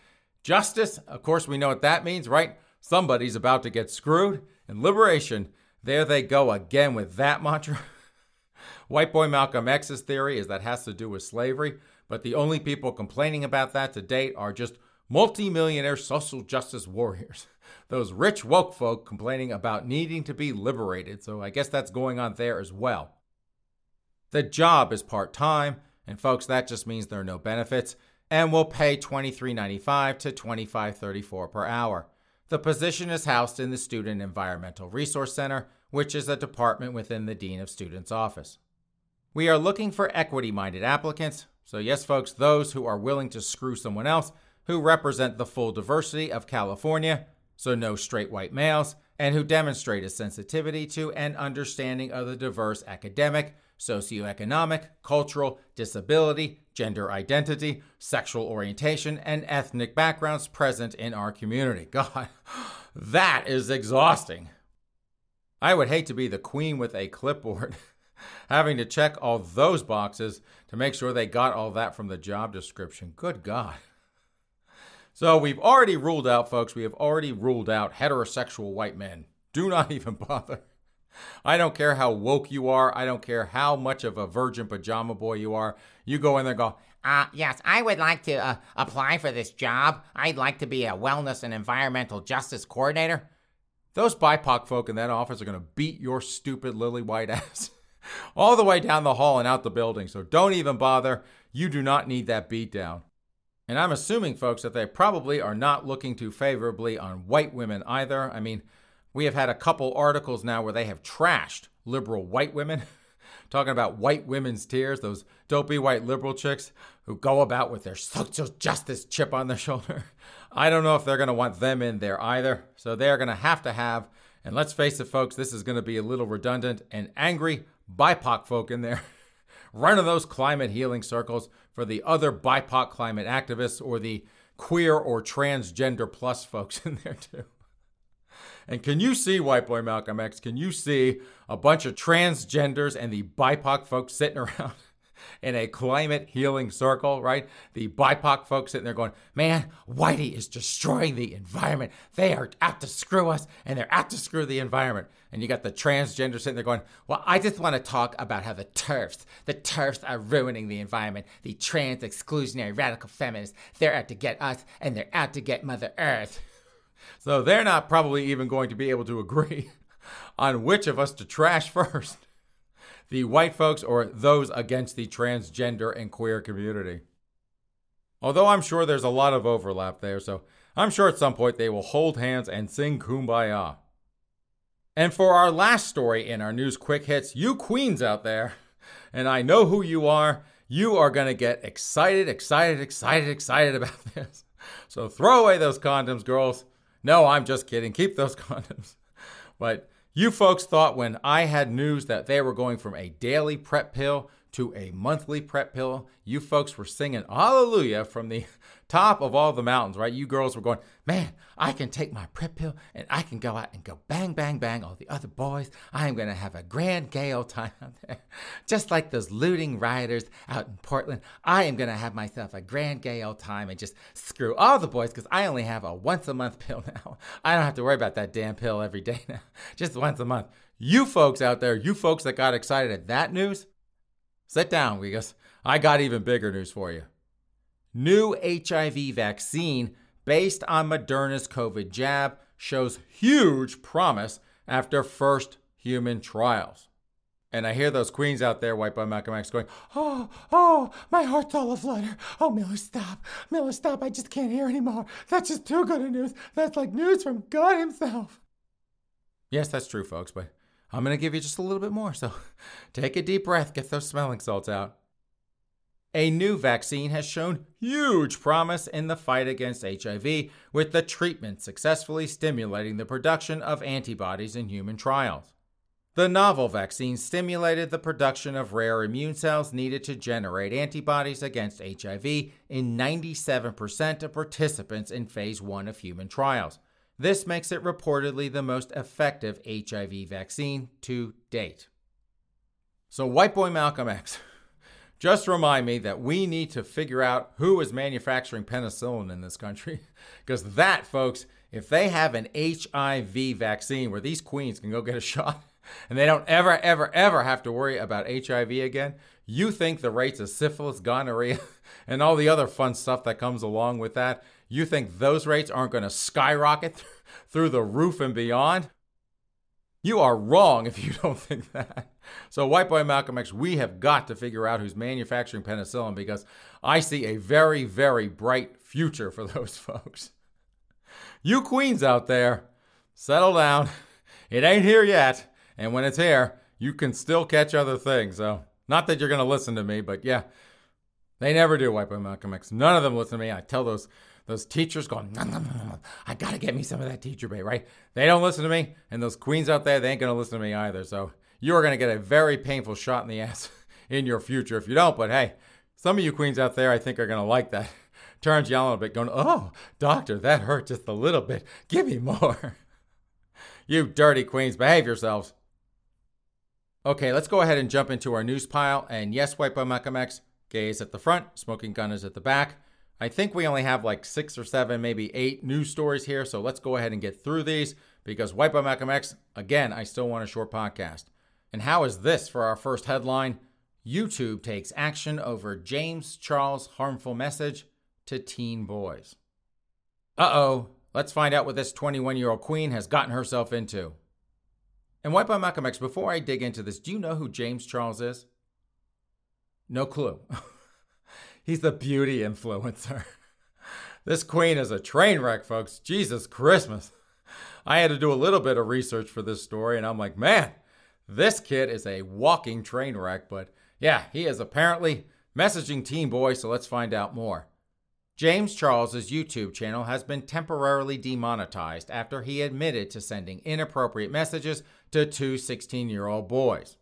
[0.43, 2.59] Justice, of course, we know what that means, right?
[2.87, 4.42] Somebody's about to get screwed.
[4.68, 5.49] And liberation,
[5.83, 7.79] there they go again with that mantra.
[8.88, 11.79] White boy Malcolm X's theory is that has to do with slavery,
[12.11, 14.77] but the only people complaining about that to date are just
[15.09, 17.47] multimillionaire social justice warriors.
[17.88, 22.18] Those rich woke folk complaining about needing to be liberated, so I guess that's going
[22.18, 23.14] on there as well.
[24.31, 27.97] The job is part time, and folks, that just means there are no benefits,
[28.31, 32.09] and we'll pay $23.95 to $25.34 per hour.
[32.50, 37.26] The position is housed in the Student Environmental Resource Center, which is a department within
[37.26, 38.59] the Dean of Students' office.
[39.33, 43.40] We are looking for equity minded applicants, so, yes, folks, those who are willing to
[43.40, 44.30] screw someone else
[44.64, 47.26] who represent the full diversity of California,
[47.57, 52.37] so no straight white males, and who demonstrate a sensitivity to and understanding of the
[52.37, 61.33] diverse academic, socioeconomic, cultural, disability, gender identity, sexual orientation, and ethnic backgrounds present in our
[61.33, 61.85] community.
[61.91, 62.29] God,
[62.95, 64.51] that is exhausting.
[65.61, 67.75] I would hate to be the queen with a clipboard,
[68.49, 72.19] having to check all those boxes to make sure they got all that from the
[72.19, 73.13] job description.
[73.17, 73.77] Good God.
[75.17, 79.27] So we've already ruled out, folks, we have already ruled out heterosexual white men.
[79.53, 80.61] Do not even bother.
[81.44, 82.96] I don't care how woke you are.
[82.96, 85.77] I don't care how much of a virgin pajama boy you are.
[86.05, 89.31] You go in there and go, uh, yes, I would like to uh, apply for
[89.31, 90.03] this job.
[90.16, 93.29] I'd like to be a wellness and environmental justice coordinator.
[93.92, 97.70] Those BIPOC folk in that office are going to beat your stupid lily white ass
[98.35, 100.09] all the way down the hall and out the building.
[100.09, 101.22] So don't even bother.
[101.53, 103.03] You do not need that beat down.
[103.68, 107.83] And I'm assuming, folks, that they probably are not looking too favorably on white women
[107.87, 108.31] either.
[108.31, 108.62] I mean,
[109.14, 112.83] we have had a couple articles now where they have trashed liberal white women,
[113.50, 116.72] talking about white women's tears, those dopey white liberal chicks
[117.07, 120.05] who go about with their social justice chip on their shoulder.
[120.53, 122.64] I don't know if they're going to want them in there either.
[122.77, 124.09] So they're going to have to have,
[124.44, 127.64] and let's face it, folks, this is going to be a little redundant, and angry
[127.94, 129.03] BIPOC folk in there
[129.72, 134.24] running those climate healing circles for the other BIPOC climate activists or the
[134.57, 137.44] queer or transgender plus folks in there too.
[138.68, 142.96] And can you see, White Boy Malcolm X, can you see a bunch of transgenders
[142.98, 144.72] and the BIPOC folks sitting around
[145.42, 147.48] in a climate healing circle, right?
[147.74, 151.92] The BIPOC folks sitting there going, man, Whitey is destroying the environment.
[152.14, 155.09] They are out to screw us and they're out to screw the environment.
[155.33, 158.44] And you got the transgender sitting there going, well, I just want to talk about
[158.44, 161.27] how the turfs, the turfs are ruining the environment.
[161.42, 165.64] The trans exclusionary radical feminists, they're out to get us and they're out to get
[165.64, 166.40] Mother Earth.
[167.19, 169.71] So they're not probably even going to be able to agree
[170.38, 172.19] on which of us to trash first
[173.11, 177.01] the white folks or those against the transgender and queer community.
[178.21, 180.43] Although I'm sure there's a lot of overlap there, so
[180.77, 183.77] I'm sure at some point they will hold hands and sing kumbaya.
[184.97, 188.55] And for our last story in our news quick hits, you queens out there,
[189.12, 193.75] and I know who you are, you are going to get excited, excited, excited, excited
[193.75, 194.45] about this.
[194.88, 196.64] So throw away those condoms, girls.
[197.05, 197.93] No, I'm just kidding.
[197.93, 198.97] Keep those condoms.
[199.59, 203.57] But you folks thought when I had news that they were going from a daily
[203.57, 208.45] PrEP pill to a monthly PrEP pill, you folks were singing hallelujah from the
[208.88, 210.12] top of all the mountains, right?
[210.12, 213.57] You girls were going, man, I can take my PrEP pill and I can go
[213.57, 214.85] out and go bang, bang, bang.
[214.85, 217.94] All the other boys, I am going to have a grand gay old time out
[218.07, 218.18] there.
[218.66, 222.61] Just like those looting rioters out in Portland, I am going to have myself a
[222.61, 225.94] grand gay old time and just screw all the boys because I only have a
[225.94, 227.18] once a month pill now.
[227.44, 229.40] I don't have to worry about that damn pill every day now,
[229.77, 230.49] just once a month.
[230.79, 233.66] You folks out there, you folks that got excited at that news,
[234.47, 237.05] sit down because I got even bigger news for you
[237.94, 246.88] new HIV vaccine based on Moderna's COVID jab shows huge promise after first human trials.
[247.52, 251.22] And I hear those queens out there, White Boy Malcolm X, going, Oh, oh, my
[251.22, 252.16] heart's all aflutter.
[252.40, 253.24] Oh, Miller, stop.
[253.48, 254.02] Miller, stop.
[254.02, 255.07] I just can't hear anymore.
[255.28, 256.35] That's just too good of news.
[256.57, 258.40] That's like news from God Himself.
[259.50, 260.52] Yes, that's true, folks, but
[260.92, 262.12] I'm going to give you just a little bit more.
[262.12, 262.33] So
[262.92, 264.96] take a deep breath, get those smelling salts out.
[266.16, 271.61] A new vaccine has shown huge promise in the fight against HIV, with the treatment
[271.61, 275.53] successfully stimulating the production of antibodies in human trials.
[276.14, 281.83] The novel vaccine stimulated the production of rare immune cells needed to generate antibodies against
[281.83, 282.24] HIV
[282.68, 286.79] in 97% of participants in phase 1 of human trials.
[287.18, 291.88] This makes it reportedly the most effective HIV vaccine to date.
[293.09, 294.38] So, White Boy Malcolm X
[295.25, 299.57] just remind me that we need to figure out who is manufacturing penicillin in this
[299.57, 300.01] country.
[300.45, 305.15] Because that, folks, if they have an HIV vaccine where these queens can go get
[305.15, 305.63] a shot
[306.11, 309.15] and they don't ever, ever, ever have to worry about HIV again,
[309.47, 311.59] you think the rates of syphilis, gonorrhea,
[312.07, 315.71] and all the other fun stuff that comes along with that, you think those rates
[315.71, 317.03] aren't going to skyrocket
[317.49, 318.91] through the roof and beyond?
[320.05, 322.12] You are wrong if you don't think that.
[322.51, 326.45] So, White Boy Malcolm X, we have got to figure out who's manufacturing penicillin because
[326.83, 330.31] I see a very, very bright future for those folks.
[331.43, 332.64] You queens out there,
[333.14, 333.88] settle down.
[334.51, 335.53] It ain't here yet.
[335.77, 338.37] And when it's here, you can still catch other things.
[338.37, 340.43] So, not that you're going to listen to me, but yeah,
[341.40, 342.71] they never do, White Boy Malcolm X.
[342.71, 343.51] None of them listen to me.
[343.51, 344.07] I tell those
[344.46, 347.62] those teachers going, nom, nom, nom, I gotta get me some of that teacher bait,
[347.62, 347.87] right?
[348.14, 350.64] They don't listen to me, and those queens out there, they ain't gonna listen to
[350.64, 351.04] me either.
[351.04, 353.70] So you are gonna get a very painful shot in the ass
[354.11, 355.16] in your future if you don't.
[355.16, 355.54] But hey,
[355.96, 357.88] some of you queens out there, I think, are gonna like that.
[358.40, 361.64] Turns you a little bit, going, oh, doctor, that hurt just a little bit.
[361.88, 362.76] Give me more.
[363.87, 365.54] you dirty queens, behave yourselves.
[367.07, 369.07] Okay, let's go ahead and jump into our news pile.
[369.09, 372.35] And yes, White Boy Malcolm X, gay is at the front, smoking gun is at
[372.35, 372.76] the back.
[373.20, 376.44] I think we only have like six or seven, maybe eight news stories here.
[376.44, 380.05] So let's go ahead and get through these because White Boy Malcolm X, again, I
[380.05, 381.24] still want a short podcast.
[381.72, 383.59] And how is this for our first headline?
[384.07, 387.86] YouTube takes action over James Charles' harmful message
[388.26, 389.36] to teen boys.
[390.36, 394.12] Uh oh, let's find out what this 21 year old queen has gotten herself into.
[395.22, 397.86] And White Boy Malcolm X, before I dig into this, do you know who James
[397.86, 398.45] Charles is?
[399.89, 400.41] No clue.
[401.65, 403.25] He's the beauty influencer.
[404.27, 405.99] this queen is a train wreck, folks.
[405.99, 407.11] Jesus Christmas.
[407.87, 410.37] I had to do a little bit of research for this story, and I'm like,
[410.37, 410.73] man,
[411.27, 413.49] this kid is a walking train wreck.
[413.49, 417.67] But yeah, he is apparently messaging Teen Boy, so let's find out more.
[418.37, 424.83] James Charles's YouTube channel has been temporarily demonetized after he admitted to sending inappropriate messages
[425.12, 426.97] to two 16 year old boys.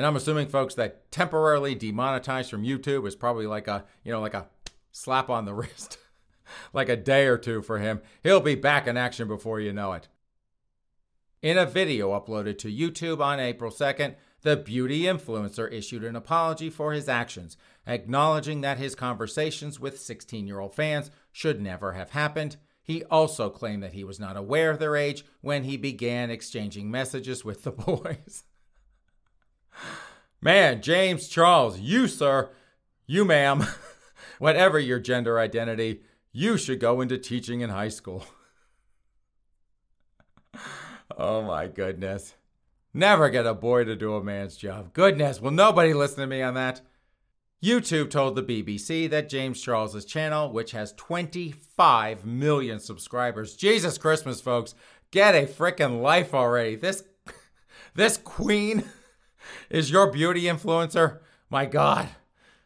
[0.00, 4.22] And I'm assuming, folks, that temporarily demonetized from YouTube is probably like a, you know,
[4.22, 4.46] like a
[4.92, 5.98] slap on the wrist,
[6.72, 8.00] like a day or two for him.
[8.22, 10.08] He'll be back in action before you know it.
[11.42, 16.70] In a video uploaded to YouTube on April 2nd, the beauty influencer issued an apology
[16.70, 22.12] for his actions, acknowledging that his conversations with 16 year old fans should never have
[22.12, 22.56] happened.
[22.82, 26.90] He also claimed that he was not aware of their age when he began exchanging
[26.90, 28.44] messages with the boys.
[30.42, 32.50] Man, James Charles, you, sir,
[33.06, 33.66] you, ma'am,
[34.38, 36.00] whatever your gender identity,
[36.32, 38.24] you should go into teaching in high school.
[41.18, 42.34] oh my goodness.
[42.92, 44.92] Never get a boy to do a man's job.
[44.92, 46.80] Goodness, will nobody listen to me on that?
[47.62, 54.40] YouTube told the BBC that James Charles's channel, which has 25 million subscribers, Jesus Christmas,
[54.40, 54.74] folks,
[55.10, 56.76] get a freaking life already.
[56.76, 57.04] This,
[57.94, 58.84] this queen
[59.68, 61.20] is your beauty influencer.
[61.48, 62.08] My God,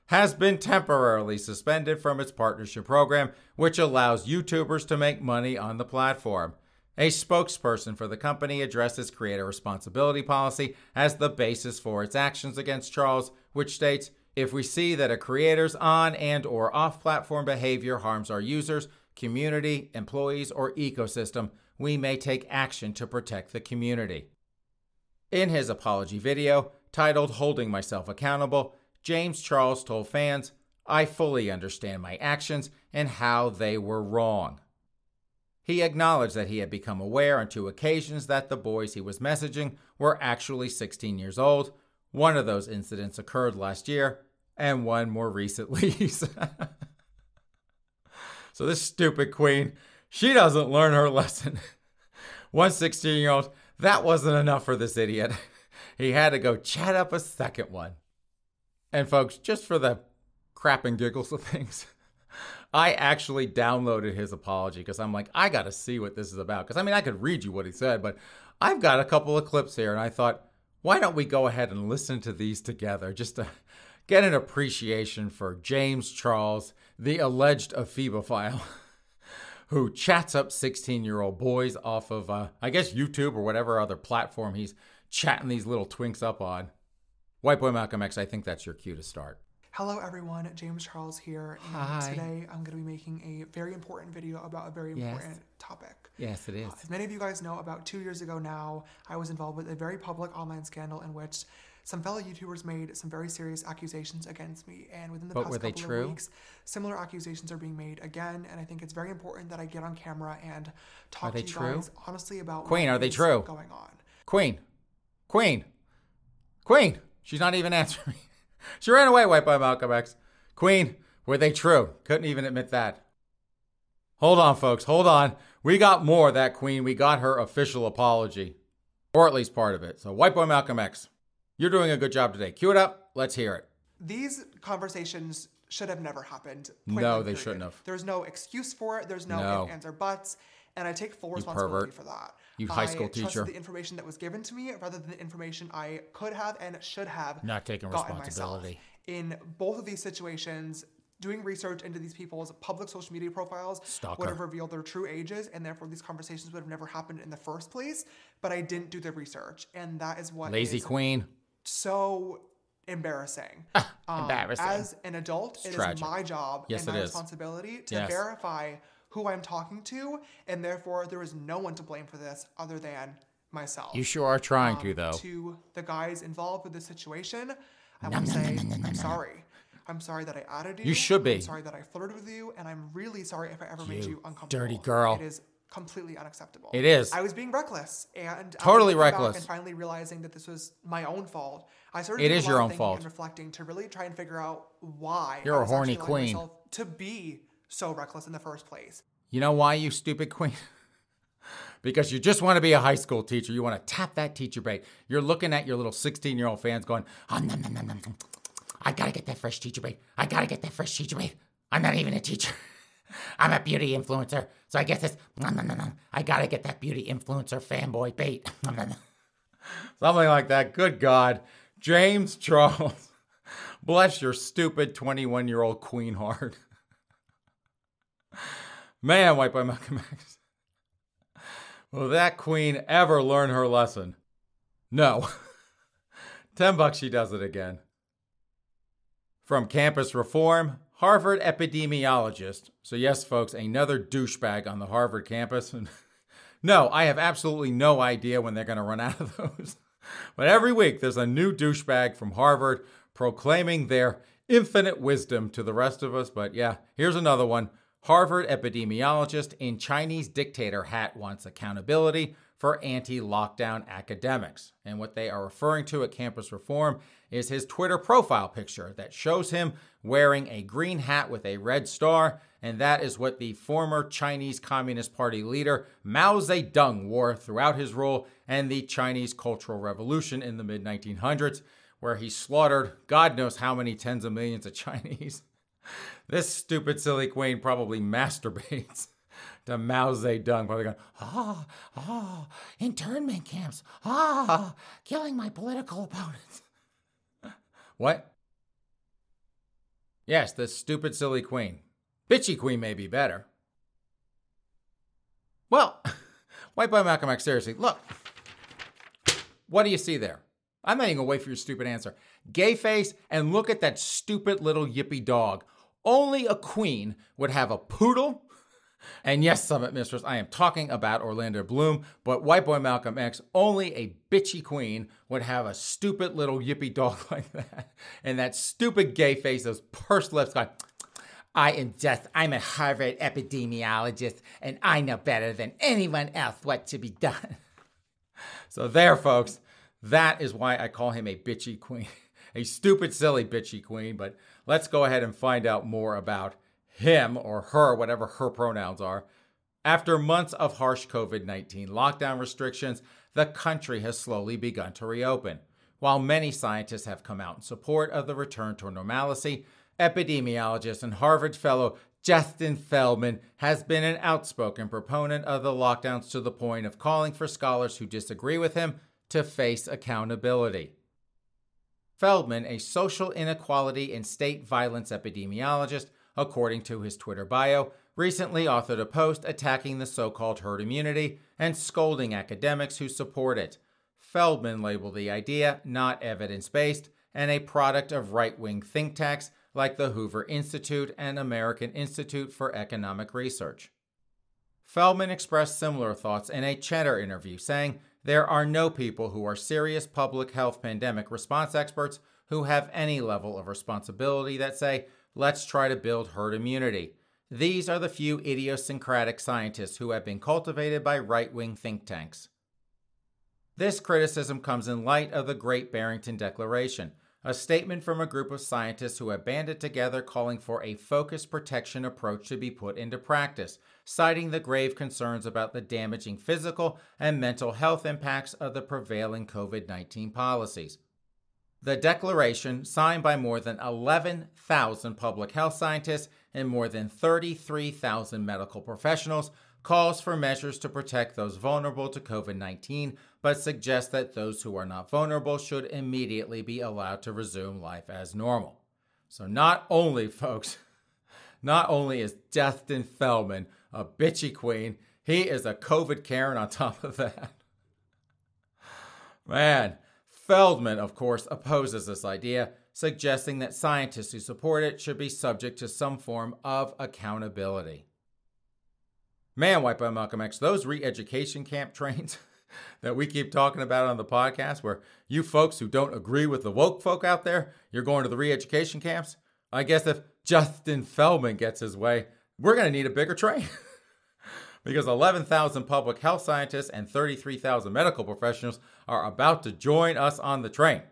[0.06, 5.78] has been temporarily suspended from its partnership program, which allows YouTubers to make money on
[5.78, 6.54] the platform.
[6.96, 12.14] A spokesperson for the company addressed its creator responsibility policy as the basis for its
[12.14, 17.44] actions against Charles, which states, if we see that a creator's on and or off-platform
[17.44, 23.60] behavior harms our users, community, employees, or ecosystem, we may take action to protect the
[23.60, 24.26] community.
[25.34, 30.52] In his apology video, titled Holding Myself Accountable, James Charles told fans,
[30.86, 34.60] I fully understand my actions and how they were wrong.
[35.60, 39.18] He acknowledged that he had become aware on two occasions that the boys he was
[39.18, 41.72] messaging were actually 16 years old.
[42.12, 44.20] One of those incidents occurred last year,
[44.56, 45.90] and one more recently.
[46.10, 46.28] so,
[48.60, 49.72] this stupid queen,
[50.08, 51.58] she doesn't learn her lesson.
[52.52, 55.32] One 16 year old, that wasn't enough for this idiot.
[55.98, 57.92] He had to go chat up a second one.
[58.92, 60.00] And, folks, just for the
[60.54, 61.86] crap and giggles of things,
[62.72, 66.38] I actually downloaded his apology because I'm like, I got to see what this is
[66.38, 66.66] about.
[66.66, 68.16] Because I mean, I could read you what he said, but
[68.60, 70.44] I've got a couple of clips here, and I thought,
[70.82, 73.46] why don't we go ahead and listen to these together just to
[74.06, 78.60] get an appreciation for James Charles, the alleged ephebophile,
[79.74, 83.80] who chats up 16 year old boys off of, uh, I guess, YouTube or whatever
[83.80, 84.72] other platform he's
[85.10, 86.70] chatting these little twinks up on.
[87.40, 89.40] White Boy Malcolm X, I think that's your cue to start.
[89.72, 92.08] Hello everyone, James Charles here, and Hi.
[92.08, 95.10] today I'm going to be making a very important video about a very Yes.
[95.12, 95.96] important topic.
[96.18, 96.72] Yes, it is.
[96.80, 99.68] As many of you guys know, about two years ago now, I was involved with
[99.68, 101.44] a very public online scandal in which
[101.84, 105.60] some fellow YouTubers made some very serious accusations against me, and within the But past
[105.60, 106.02] couple true?
[106.04, 106.30] of weeks,
[106.64, 109.82] similar accusations are being made again, and I think it's very important that I get
[109.82, 110.72] on camera and
[111.10, 111.74] talk to you true?
[111.74, 113.44] guys honestly about Queen, are they true?
[113.46, 113.90] going on.
[114.26, 114.58] Queen.
[115.28, 115.64] Queen.
[116.64, 116.98] Queen.
[117.22, 118.16] She's not even answering.
[118.80, 120.16] she ran away, White Boy Malcolm X.
[120.54, 121.90] Queen, were they true?
[122.04, 123.04] Couldn't even admit that.
[124.18, 124.84] Hold on, folks.
[124.84, 125.36] Hold on.
[125.62, 126.84] We got more of that Queen.
[126.84, 128.56] We got her official apology,
[129.12, 130.00] or at least part of it.
[130.00, 131.08] So, White Boy Malcolm X,
[131.56, 132.52] you're doing a good job today.
[132.52, 133.10] Cue it up.
[133.14, 133.68] Let's hear it.
[134.00, 136.70] These conversations should have never happened.
[136.86, 137.38] No, they period.
[137.38, 137.80] shouldn't have.
[137.84, 139.08] There's no excuse for it.
[139.08, 139.68] There's no, No.
[139.70, 140.36] ands, or buts.
[140.76, 141.94] And I take full responsibility pervert.
[141.94, 142.34] for that.
[142.58, 143.44] You high school I trusted teacher.
[143.44, 146.76] the information that was given to me rather than the information I could have and
[146.82, 148.80] should have Not taking responsibility.
[149.06, 150.84] In both of these situations,
[151.20, 154.18] doing research into these people's public social media profiles Stalker.
[154.20, 157.30] would have revealed their true ages, and therefore these conversations would have never happened in
[157.30, 158.04] the first place.
[158.42, 161.24] But I didn't do the research, and that is what Lazy is Queen.
[161.64, 162.40] So
[162.88, 163.64] embarrassing.
[164.06, 164.66] Um, Embarrassing.
[164.66, 166.00] As an adult, It's it is tragic.
[166.06, 167.08] my job Yes, and my it is.
[167.08, 168.10] responsibility to Yes.
[168.10, 168.74] verify
[169.08, 172.78] who I'm talking to, and therefore there is no one to blame for this other
[172.78, 173.16] than
[173.50, 173.94] myself.
[173.94, 175.12] You sure are trying to, Um, though.
[175.18, 177.54] To the guys involved with this situation,
[178.02, 179.42] I want to say I'm sorry.
[179.88, 180.84] I'm sorry that I added you.
[180.84, 181.36] You should be.
[181.36, 184.04] I'm sorry that I flirted with you, and I'm really sorry if I ever made
[184.04, 184.48] You you uncomfortable.
[184.66, 185.14] dirty girl.
[185.14, 185.40] It is
[185.74, 186.70] completely unacceptable.
[186.72, 187.12] It is.
[187.12, 189.36] I was being reckless and Totally after looking back reckless.
[189.38, 192.24] And finally realizing that this was my own fault, I started.
[192.24, 192.96] It is your own fault.
[192.96, 196.38] And reflecting to really try and figure out why You're a horny queen.
[196.72, 199.02] To be so reckless in the first place.
[199.30, 200.52] You know why, you stupid queen?
[201.82, 203.52] because you just want to be a high school teacher.
[203.52, 204.84] You want to tap that teacher bait.
[205.08, 208.00] You're looking at your little 16 year old fans going, oh, nom, nom, nom, nom,
[208.04, 208.16] nom.
[208.80, 209.98] I got to get that fresh teacher bait.
[210.16, 211.34] I got to get that fresh teacher bait.
[211.72, 212.52] I'm not even a teacher.
[213.38, 214.46] I'm a beauty influencer.
[214.68, 215.96] So I guess it's, nom, nom, nom.
[216.12, 218.50] I got to get that beauty influencer fanboy bait.
[220.00, 220.74] Something like that.
[220.74, 221.40] Good God.
[221.78, 223.10] James Charles.
[223.82, 226.58] Bless your stupid 21 year old queen heart.
[229.02, 230.38] Man, White Boy Malcolm X.
[231.92, 234.16] Will that queen ever learn her lesson?
[234.90, 235.28] No.
[236.56, 237.78] 10 bucks she does it again.
[239.44, 242.70] From campus reform, Harvard epidemiologist.
[242.82, 245.74] So, yes, folks, another douchebag on the Harvard campus.
[246.62, 249.76] no, I have absolutely no idea when they're going to run out of those.
[250.36, 255.74] but every week there's a new douchebag from Harvard proclaiming their infinite wisdom to the
[255.74, 256.30] rest of us.
[256.30, 257.70] But yeah, here's another one.
[258.02, 264.72] Harvard epidemiologist in Chinese dictator hat wants accountability for anti lockdown academics.
[264.86, 266.98] And what they are referring to at campus reform
[267.30, 271.86] is his Twitter profile picture that shows him wearing a green hat with a red
[271.86, 272.40] star.
[272.62, 277.92] And that is what the former Chinese Communist Party leader Mao Zedong wore throughout his
[277.92, 281.60] rule and the Chinese Cultural Revolution in the mid 1900s,
[282.00, 285.42] where he slaughtered God knows how many tens of millions of Chinese.
[286.28, 289.08] this stupid, silly queen probably masturbates
[289.66, 292.48] to Mao Zedong, probably going, ah, ah,
[292.78, 296.62] internment camps, ah, killing my political opponents.
[297.96, 298.32] what?
[300.26, 301.80] Yes, the stupid, silly queen.
[302.28, 303.46] Bitchy queen may be better.
[305.70, 306.02] Well,
[306.74, 307.98] White Boy Malcolm X, seriously, look.
[309.68, 310.40] What do you see there?
[310.84, 312.14] I'm not even gonna wait for your stupid answer.
[312.52, 315.64] Gay face, and look at that stupid little yippy dog.
[316.04, 318.42] Only a queen would have a poodle
[319.24, 323.40] and yes, Summit Mistress, I am talking about Orlando Bloom, but White Boy Malcolm X,
[323.54, 327.92] only a bitchy queen would have a stupid little yippy dog like that.
[328.22, 330.68] And that stupid gay face, those pursed lips going,
[331.54, 336.86] I am just, I'm a Harvard epidemiologist, and I know better than anyone else what
[336.88, 337.56] to be done.
[338.68, 339.60] So, there, folks,
[340.02, 342.08] that is why I call him a bitchy queen.
[342.54, 344.16] a stupid, silly, bitchy queen.
[344.16, 344.36] But
[344.66, 346.54] let's go ahead and find out more about
[346.94, 349.24] him or her, whatever her pronouns are.
[349.84, 353.02] After months of harsh COVID 19 lockdown restrictions,
[353.34, 355.58] the country has slowly begun to reopen.
[355.98, 359.66] While many scientists have come out in support of the return to normalcy,
[359.98, 366.40] epidemiologist and Harvard fellow Justin Feldman has been an outspoken proponent of the lockdowns to
[366.40, 370.92] the point of calling for scholars who disagree with him to face accountability.
[372.18, 379.00] Feldman, a social inequality and state violence epidemiologist, according to his Twitter bio, recently authored
[379.00, 383.78] a post attacking the so called herd immunity and scolding academics who support it.
[384.18, 389.50] Feldman labeled the idea not evidence based and a product of right wing think tanks
[389.74, 393.90] like the Hoover Institute and American Institute for Economic Research.
[394.84, 399.56] Feldman expressed similar thoughts in a Cheddar interview, saying, There are no people who are
[399.56, 405.66] serious public health pandemic response experts who have any level of responsibility that say, let's
[405.66, 407.14] try to build herd immunity.
[407.50, 412.48] These are the few idiosyncratic scientists who have been cultivated by right wing think tanks.
[413.76, 417.12] This criticism comes in light of the Great Barrington Declaration,
[417.42, 421.50] a statement from a group of scientists who have banded together calling for a focused
[421.50, 426.98] protection approach to be put into practice, citing the grave concerns about the damaging physical
[427.20, 430.98] and mental health impacts of the prevailing COVID 19 policies.
[431.84, 438.80] The declaration, signed by more than 11,000 public health scientists and more than 33,000 medical
[438.80, 439.50] professionals,
[439.82, 444.74] calls for measures to protect those vulnerable to COVID 19, but suggests that those who
[444.76, 448.80] are not vulnerable should immediately be allowed to resume life as normal.
[449.28, 450.78] So, not only, folks,
[451.62, 457.04] not only is Justin Feldman a bitchy queen, he is a COVID Karen on top
[457.04, 457.52] of that.
[459.46, 459.98] Man,
[460.46, 465.78] Feldman, of course, opposes this idea, suggesting that scientists who support it should be subject
[465.78, 468.04] to some form of accountability.
[469.56, 472.38] Man, White Boy Malcolm X, those re education camp trains
[473.00, 476.62] that we keep talking about on the podcast, where you folks who don't agree with
[476.62, 479.36] the woke folk out there, you're going to the re education camps.
[479.72, 482.26] I guess if Justin Feldman gets his way,
[482.58, 483.64] we're going to need a bigger train.
[484.84, 488.78] because 11,000 public health scientists and 33,000 medical professionals
[489.08, 491.02] are about to join us on the train.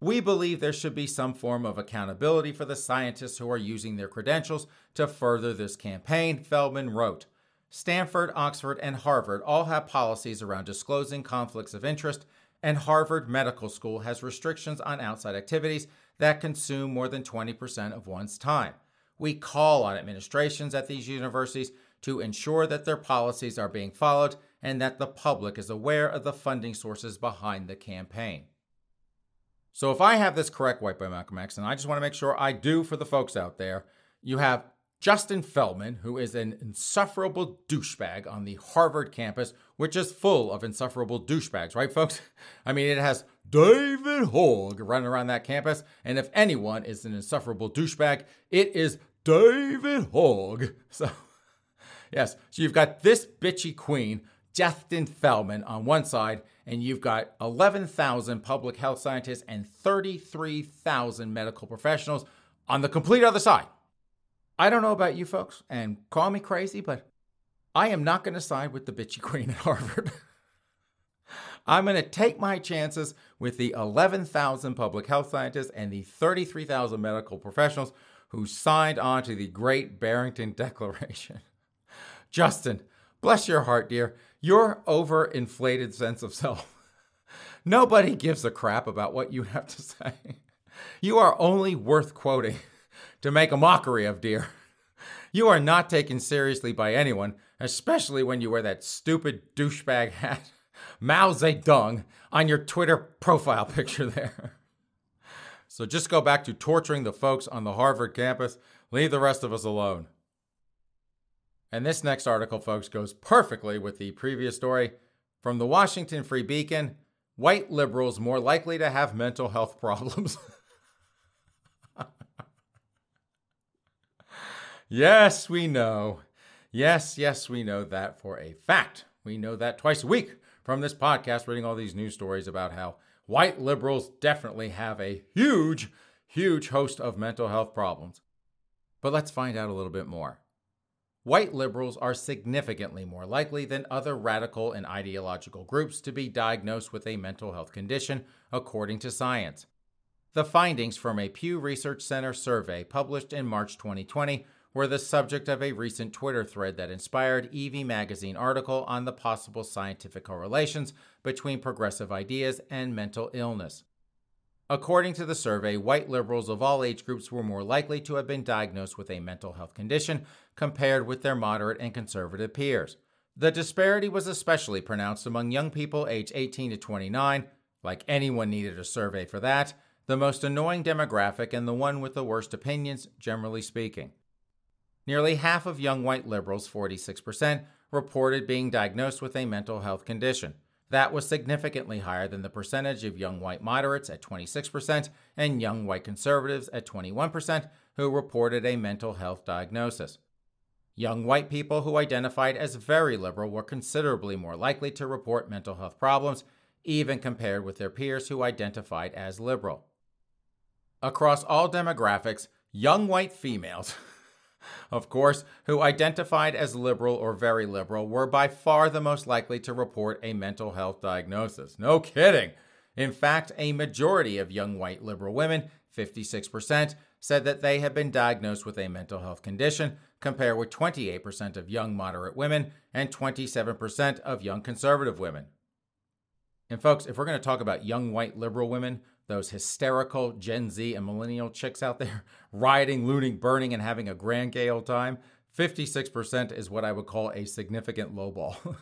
[0.00, 3.96] We believe there should be some form of accountability for the scientists who are using
[3.96, 7.26] their credentials to further this campaign, Feldman wrote.
[7.68, 12.24] Stanford, Oxford, and Harvard all have policies around disclosing conflicts of interest,
[12.62, 15.86] and Harvard Medical School has restrictions on outside activities
[16.18, 18.74] that consume more than 20% of one's time.
[19.18, 21.72] We call on administrations at these universities
[22.02, 26.24] to ensure that their policies are being followed and that the public is aware of
[26.24, 28.44] the funding sources behind the campaign.
[29.72, 32.02] So, if I have this correct, White Boy Malcolm X, and I just want to
[32.02, 33.84] make sure I do for the folks out there,
[34.22, 34.64] you have
[35.00, 40.62] Justin Feldman, who is an insufferable douchebag on the Harvard campus, which is full of
[40.62, 42.20] insufferable douchebags, right, folks?
[42.66, 45.82] I mean, it has David Hogg running around that campus.
[46.04, 50.74] And if anyone is an insufferable douchebag, it is David Hogg.
[50.90, 51.10] So,
[52.10, 57.32] yes, so you've got this bitchy queen, Justin Feldman, on one side, and you've got
[57.40, 62.24] 11,000 public health scientists and 33,000 medical professionals
[62.68, 63.66] on the complete other side.
[64.58, 67.10] I don't know about you folks, and call me crazy, but
[67.74, 70.12] I am not going to side with the bitchy queen at Harvard.
[71.66, 77.00] I'm going to take my chances with the 11,000 public health scientists and the 33,000
[77.00, 77.92] medical professionals
[78.28, 81.40] who signed on to the Great Barrington Declaration.
[82.30, 82.82] Justin,
[83.20, 86.74] bless your heart, dear, your overinflated sense of self.
[87.64, 90.12] Nobody gives a crap about what you have to say.
[91.00, 92.56] You are only worth quoting
[93.22, 94.48] to make a mockery of, dear.
[95.32, 100.50] You are not taken seriously by anyone, especially when you wear that stupid douchebag hat,
[100.98, 104.54] Mao Zedong, on your Twitter profile picture there.
[105.68, 108.58] So just go back to torturing the folks on the Harvard campus.
[108.90, 110.06] Leave the rest of us alone.
[111.72, 114.92] And this next article, folks, goes perfectly with the previous story.
[115.40, 116.96] From the Washington Free Beacon
[117.40, 120.36] White liberals more likely to have mental health problems.
[124.90, 126.20] yes, we know.
[126.70, 129.06] Yes, yes, we know that for a fact.
[129.24, 132.72] We know that twice a week from this podcast, reading all these news stories about
[132.72, 135.90] how white liberals definitely have a huge,
[136.26, 138.20] huge host of mental health problems.
[139.00, 140.39] But let's find out a little bit more.
[141.22, 146.94] White liberals are significantly more likely than other radical and ideological groups to be diagnosed
[146.94, 149.66] with a mental health condition, according to science.
[150.32, 155.48] The findings from a Pew Research Center survey published in March 2020 were the subject
[155.48, 160.94] of a recent Twitter thread that inspired Evie Magazine article on the possible scientific correlations
[161.22, 163.82] between progressive ideas and mental illness.
[164.70, 168.28] According to the survey, white liberals of all age groups were more likely to have
[168.28, 170.24] been diagnosed with a mental health condition
[170.60, 172.98] compared with their moderate and conservative peers.
[173.34, 177.46] The disparity was especially pronounced among young people aged 18 to 29,
[177.82, 179.72] like anyone needed a survey for that,
[180.04, 184.12] the most annoying demographic and the one with the worst opinions, generally speaking.
[185.06, 190.52] Nearly half of young white liberals, 46%, reported being diagnosed with a mental health condition.
[190.90, 195.08] That was significantly higher than the percentage of young white moderates at 26%
[195.38, 200.18] and young white conservatives at 21% who reported a mental health diagnosis.
[201.00, 205.76] Young white people who identified as very liberal were considerably more likely to report mental
[205.76, 206.44] health problems,
[206.84, 209.86] even compared with their peers who identified as liberal.
[211.00, 213.94] Across all demographics, young white females
[214.92, 219.58] of course, who identified as liberal or very liberal, were by far the most likely
[219.60, 221.78] to report a mental health diagnosis.
[221.78, 222.50] No kidding.
[222.94, 228.10] In fact, a majority of young white liberal women, 56%, said that they had been
[228.10, 234.20] diagnosed with a mental health condition, compared with 28% of young moderate women and 27%
[234.20, 235.46] of young conservative women.
[236.68, 240.70] And folks, if we're going to talk about young white liberal women, those hysterical Gen
[240.70, 244.86] Z and millennial chicks out there rioting, looting, burning, and having a grand gay old
[244.86, 245.18] time,
[245.56, 248.76] 56% is what I would call a significant lowball.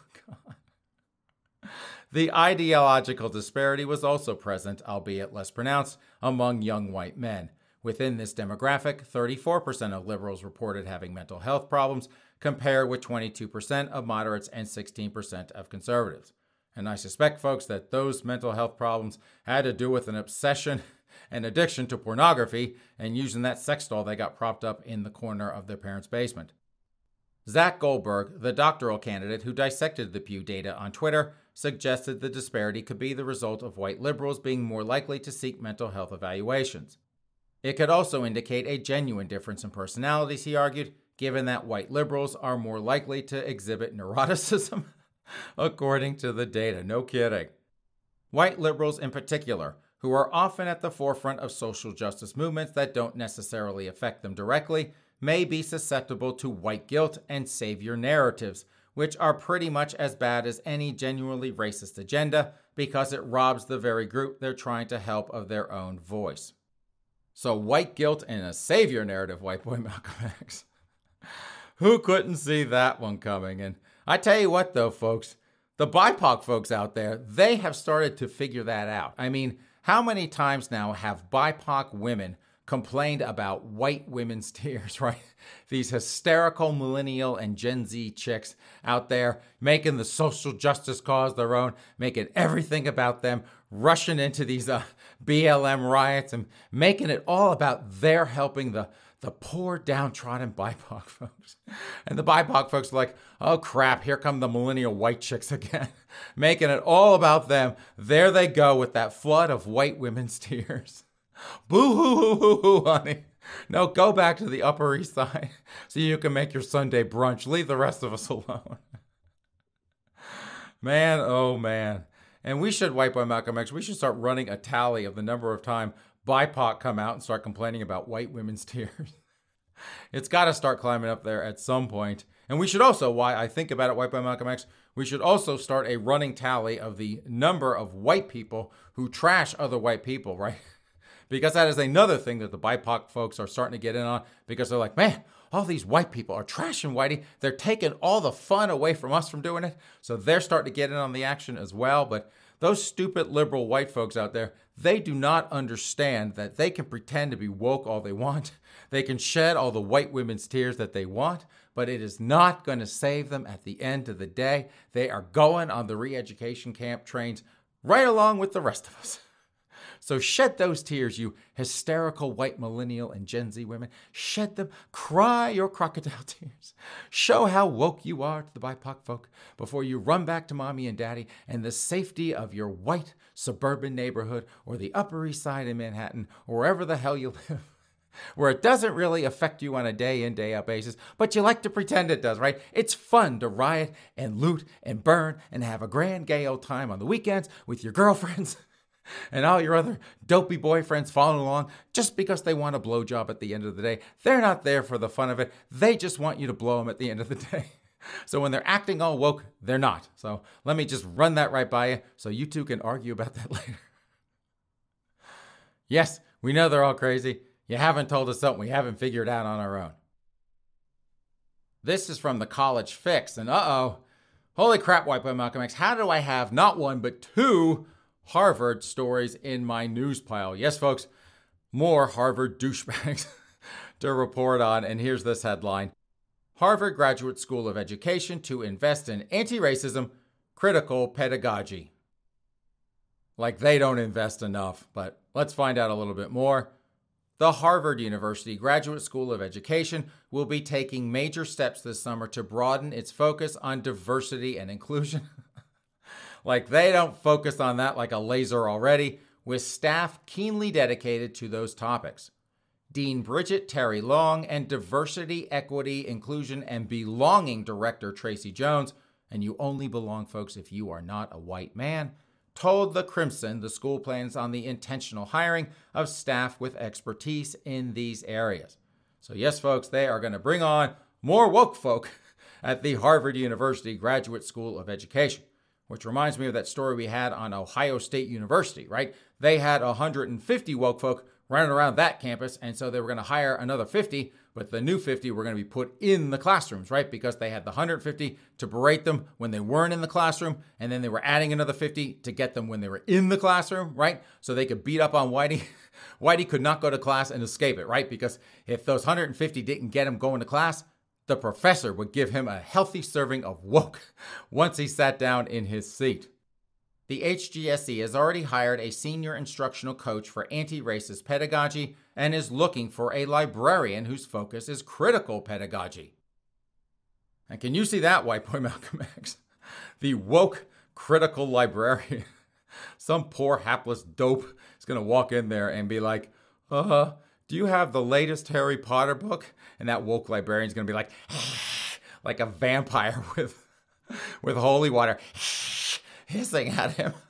[2.12, 7.50] the ideological disparity was also present, albeit less pronounced, among young white men.
[7.82, 12.08] Within this demographic, 34% of liberals reported having mental health problems,
[12.40, 16.32] compared with 22% of moderates and 16% of conservatives.
[16.76, 20.82] And I suspect, folks, that those mental health problems had to do with an obsession
[21.30, 25.10] and addiction to pornography and using that sex doll they got propped up in the
[25.10, 26.52] corner of their parents' basement.
[27.48, 32.82] Zach Goldberg, the doctoral candidate who dissected the Pew data on Twitter, suggested the disparity
[32.82, 36.98] could be the result of white liberals being more likely to seek mental health evaluations.
[37.62, 42.36] It could also indicate a genuine difference in personalities, he argued, given that white liberals
[42.36, 44.84] are more likely to exhibit neuroticism
[45.58, 46.84] according to the data.
[46.84, 47.48] No kidding.
[48.30, 52.94] White liberals, in particular, who are often at the forefront of social justice movements that
[52.94, 59.16] don't necessarily affect them directly, may be susceptible to white guilt and savior narratives, which
[59.18, 64.06] are pretty much as bad as any genuinely racist agenda because it robs the very
[64.06, 66.52] group they're trying to help of their own voice.
[67.40, 70.64] So, white guilt and a savior narrative, white boy Malcolm X.
[71.76, 73.60] Who couldn't see that one coming?
[73.60, 73.76] And
[74.08, 75.36] I tell you what, though, folks,
[75.76, 79.14] the BIPOC folks out there, they have started to figure that out.
[79.16, 82.36] I mean, how many times now have BIPOC women
[82.66, 85.22] complained about white women's tears, right?
[85.68, 91.54] These hysterical millennial and Gen Z chicks out there making the social justice cause their
[91.54, 94.82] own, making everything about them, rushing into these uh,
[95.24, 98.88] BLM riots and making it all about their helping the
[99.20, 101.56] the poor downtrodden BIPOC folks.
[102.06, 105.88] And the BIPOC folks are like, oh crap, here come the millennial white chicks again,
[106.36, 107.74] making it all about them.
[107.96, 111.04] There they go with that flood of white women's tears.
[111.68, 113.24] Boo hoo hoo hoo hoo, honey.
[113.68, 115.50] No, go back to the Upper East Side
[115.88, 117.46] so you can make your Sunday brunch.
[117.46, 118.78] Leave the rest of us alone.
[120.82, 122.04] man, oh man.
[122.44, 125.22] And we should, White Boy Malcolm X, we should start running a tally of the
[125.22, 125.92] number of time
[126.26, 129.16] BIPOC come out and start complaining about white women's tears.
[130.12, 132.24] it's got to start climbing up there at some point.
[132.48, 135.20] And we should also, why I think about it, White Boy Malcolm X, we should
[135.20, 140.02] also start a running tally of the number of white people who trash other white
[140.02, 140.56] people, right?
[141.28, 144.22] because that is another thing that the BIPOC folks are starting to get in on
[144.46, 145.22] because they're like, man,
[145.52, 147.24] all these white people are trashing whitey.
[147.40, 149.76] They're taking all the fun away from us from doing it.
[150.00, 152.04] So they're starting to get in on the action as well.
[152.04, 152.30] But
[152.60, 157.30] those stupid liberal white folks out there, they do not understand that they can pretend
[157.30, 158.52] to be woke all they want.
[158.90, 161.44] They can shed all the white women's tears that they want,
[161.74, 164.68] but it is not going to save them at the end of the day.
[164.92, 167.42] They are going on the re education camp trains
[167.82, 169.20] right along with the rest of us.
[170.00, 173.88] So shed those tears, you hysterical white millennial and Gen Z women.
[174.12, 174.68] Shed them.
[174.92, 176.74] Cry your crocodile tears.
[177.10, 180.86] Show how woke you are to the BIPOC folk before you run back to mommy
[180.86, 185.66] and daddy and the safety of your white suburban neighborhood or the Upper East Side
[185.66, 187.60] in Manhattan or wherever the hell you live.
[188.34, 191.42] Where it doesn't really affect you on a day in, day out basis, but you
[191.42, 192.60] like to pretend it does, right?
[192.72, 196.90] It's fun to riot and loot and burn and have a grand gay old time
[196.90, 198.56] on the weekends with your girlfriends.
[199.32, 203.40] and all your other dopey boyfriends following along just because they want a blowjob at
[203.40, 204.00] the end of the day.
[204.22, 205.52] They're not there for the fun of it.
[205.70, 207.66] They just want you to blow them at the end of the day.
[208.26, 210.08] So when they're acting all woke, they're not.
[210.14, 213.34] So let me just run that right by you so you two can argue about
[213.34, 213.76] that later.
[215.88, 217.40] yes, we know they're all crazy.
[217.66, 219.90] You haven't told us something we haven't figured out on our own.
[221.82, 223.98] This is from the College Fix, and uh oh,
[224.54, 227.86] holy crap, White Boy Malcolm X, how do I have not one but two
[228.28, 230.54] Harvard stories in my news pile.
[230.54, 231.06] Yes, folks,
[231.72, 233.26] more Harvard douchebags
[234.00, 234.84] to report on.
[234.84, 235.92] And here's this headline
[236.56, 240.10] Harvard Graduate School of Education to invest in anti racism,
[240.54, 241.92] critical pedagogy.
[243.38, 246.72] Like they don't invest enough, but let's find out a little bit more.
[247.38, 252.42] The Harvard University Graduate School of Education will be taking major steps this summer to
[252.42, 255.30] broaden its focus on diversity and inclusion.
[256.44, 261.48] Like they don't focus on that like a laser already, with staff keenly dedicated to
[261.48, 262.30] those topics.
[262.90, 268.94] Dean Bridget Terry Long and Diversity, Equity, Inclusion, and Belonging Director Tracy Jones,
[269.30, 272.12] and you only belong, folks, if you are not a white man,
[272.54, 277.92] told the Crimson the school plans on the intentional hiring of staff with expertise in
[277.92, 278.78] these areas.
[279.20, 282.10] So, yes, folks, they are going to bring on more woke folk
[282.62, 285.44] at the Harvard University Graduate School of Education
[285.88, 289.14] which reminds me of that story we had on Ohio State University, right?
[289.40, 293.22] They had 150 woke folk running around that campus, and so they were going to
[293.22, 296.90] hire another 50, but the new 50 were going to be put in the classrooms,
[296.90, 297.10] right?
[297.10, 300.92] Because they had the 150 to berate them when they weren't in the classroom, and
[300.92, 303.94] then they were adding another 50 to get them when they were in the classroom,
[303.94, 304.22] right?
[304.42, 305.62] So they could beat up on Whitey.
[306.22, 308.10] Whitey could not go to class and escape it, right?
[308.10, 310.84] Because if those 150 didn't get him going to class,
[311.28, 314.00] the professor would give him a healthy serving of woke
[314.50, 316.28] once he sat down in his seat.
[317.06, 322.50] The HGSE has already hired a senior instructional coach for anti racist pedagogy and is
[322.50, 326.14] looking for a librarian whose focus is critical pedagogy.
[327.48, 329.36] And can you see that, white boy Malcolm X?
[330.00, 332.24] The woke critical librarian.
[332.96, 334.46] Some poor hapless dope
[334.78, 336.32] is going to walk in there and be like,
[336.70, 337.12] uh
[337.48, 339.54] do you have the latest Harry Potter book?
[339.78, 341.10] And that woke librarian's gonna be like,
[342.24, 343.64] like a vampire with,
[344.42, 345.18] with holy water,
[346.26, 347.14] hissing at him.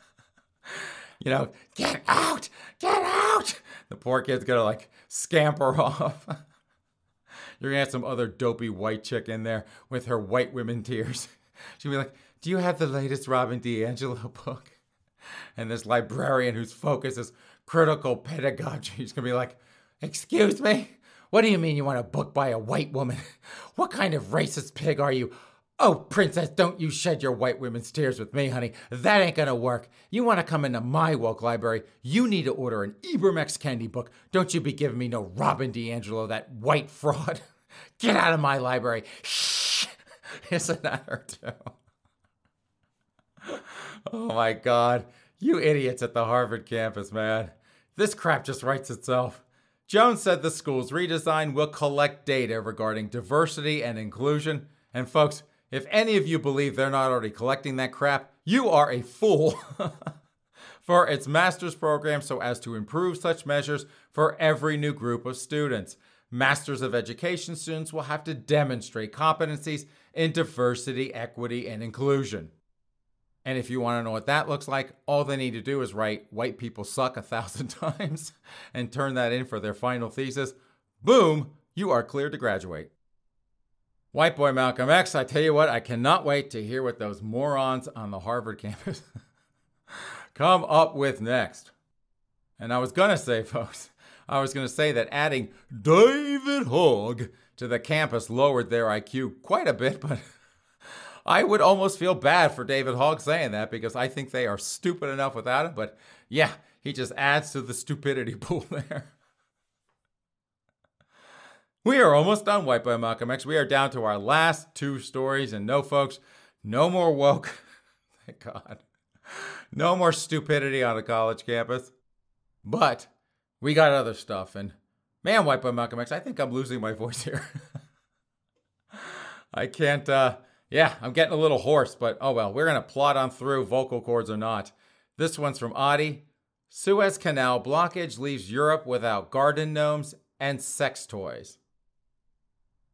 [1.21, 3.61] You know, get out, get out.
[3.89, 6.27] The poor kid's gonna like scamper off.
[7.59, 11.29] You're gonna have some other dopey white chick in there with her white women tears.
[11.79, 14.71] She'll be like, Do you have the latest Robin DiAngelo book?
[15.57, 17.33] And this librarian whose focus is
[17.67, 19.57] critical pedagogy is gonna be like,
[20.01, 20.91] Excuse me?
[21.31, 23.19] What do you mean you want a book by a white woman?
[23.75, 25.33] What kind of racist pig are you?
[25.79, 28.73] Oh, princess, don't you shed your white women's tears with me, honey.
[28.91, 29.89] That ain't gonna work.
[30.11, 33.57] You wanna come into my woke library, you need to order an Ibram X.
[33.57, 34.11] Kendi book.
[34.33, 37.41] Don't you be giving me no Robin DiAngelo, that white fraud.
[38.01, 39.05] Get out of my library.
[39.23, 39.87] Shh.
[40.51, 41.53] Isn't that her too?
[44.13, 45.07] Oh my God.
[45.39, 47.53] You idiots at the Harvard campus, man.
[47.95, 49.45] This crap just writes itself.
[49.89, 54.67] Jones said the school's redesign will collect data regarding diversity and inclusion.
[54.93, 58.93] And folks, if any of you believe they're not already collecting that crap, you are
[58.93, 59.59] a fool.
[60.83, 65.37] for its master's program so as to improve such measures for every new group of
[65.37, 65.97] students.
[66.31, 72.51] Masters of Education students will have to demonstrate competencies in diversity, equity, and inclusion.
[73.49, 75.81] And if you want to know what that looks like, all they need to do
[75.81, 78.35] is write white people suck a thousand times
[78.75, 80.53] and turn that in for their final thesis.
[81.03, 82.91] Boom, you are cleared to graduate.
[84.13, 87.23] White boy Malcolm X, I tell you what, I cannot wait to hear what those
[87.23, 89.01] morons on the Harvard campus
[90.35, 91.71] come up with next.
[92.61, 93.89] And I was going to say, folks,
[94.29, 99.41] I was going to say that adding David Hogg to the campus lowered their IQ
[99.41, 100.19] quite a bit, but
[101.29, 104.57] I would almost feel bad for David Hogg saying that because I think they are
[104.57, 105.75] stupid enough without him.
[105.75, 105.99] But
[106.31, 109.13] yeah, he just adds to the stupidity pool there.
[111.85, 113.45] We are almost done, White Boy Malcolm X.
[113.45, 116.19] We are down to our last two stories, and no, folks,
[116.65, 117.61] no more woke.
[118.27, 118.79] Thank God.
[119.71, 121.93] No more stupidity on a college campus.
[122.65, 123.07] But
[123.61, 124.73] we got other stuff, and
[125.23, 127.47] man, White Boy Malcolm X, I think I'm losing my voice here.
[129.55, 130.37] I can't, uh,
[130.71, 133.65] yeah, I'm getting a little hoarse, but oh well, we're going to plot on through,
[133.65, 134.73] vocal cords or not.
[135.17, 136.25] This one's from Adi.
[136.69, 141.59] Suez Canal blockage leaves Europe without garden gnomes and sex toys.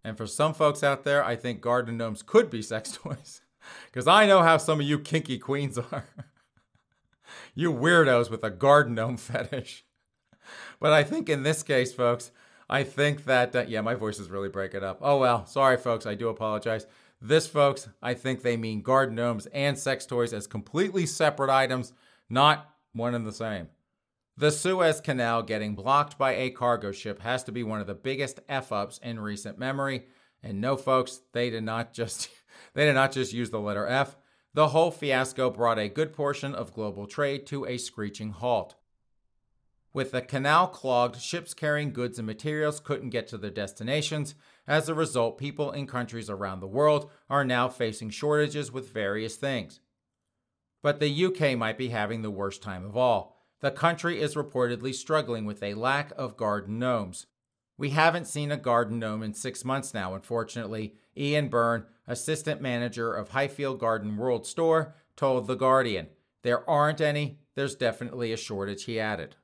[0.04, 3.40] And for some folks out there, I think garden gnomes could be sex toys.
[3.86, 6.04] Because I know how some of you kinky queens are.
[7.54, 9.84] you weirdos with a garden gnome fetish.
[10.78, 12.30] But I think in this case, folks,
[12.68, 14.98] I think that, uh, yeah, my voice is really breaking up.
[15.00, 16.86] Oh well, sorry, folks, I do apologize.
[17.26, 21.94] This, folks, I think they mean garden gnomes and sex toys as completely separate items,
[22.28, 23.68] not one and the same.
[24.36, 27.94] The Suez Canal getting blocked by a cargo ship has to be one of the
[27.94, 30.04] biggest f ups in recent memory.
[30.42, 32.28] And no, folks, they did not just
[32.74, 34.18] they did not just use the letter F.
[34.52, 38.74] The whole fiasco brought a good portion of global trade to a screeching halt.
[39.94, 44.34] With the canal clogged, ships carrying goods and materials couldn't get to their destinations.
[44.66, 49.36] As a result, people in countries around the world are now facing shortages with various
[49.36, 49.80] things.
[50.82, 53.34] But the UK might be having the worst time of all
[53.64, 57.24] the country is reportedly struggling with a lack of garden gnomes.
[57.78, 60.96] We haven't seen a garden gnome in six months now, unfortunately.
[61.16, 66.08] Ian Byrne, assistant manager of Highfield Garden World Store, told The Guardian.
[66.42, 69.36] There aren't any, there's definitely a shortage, he added.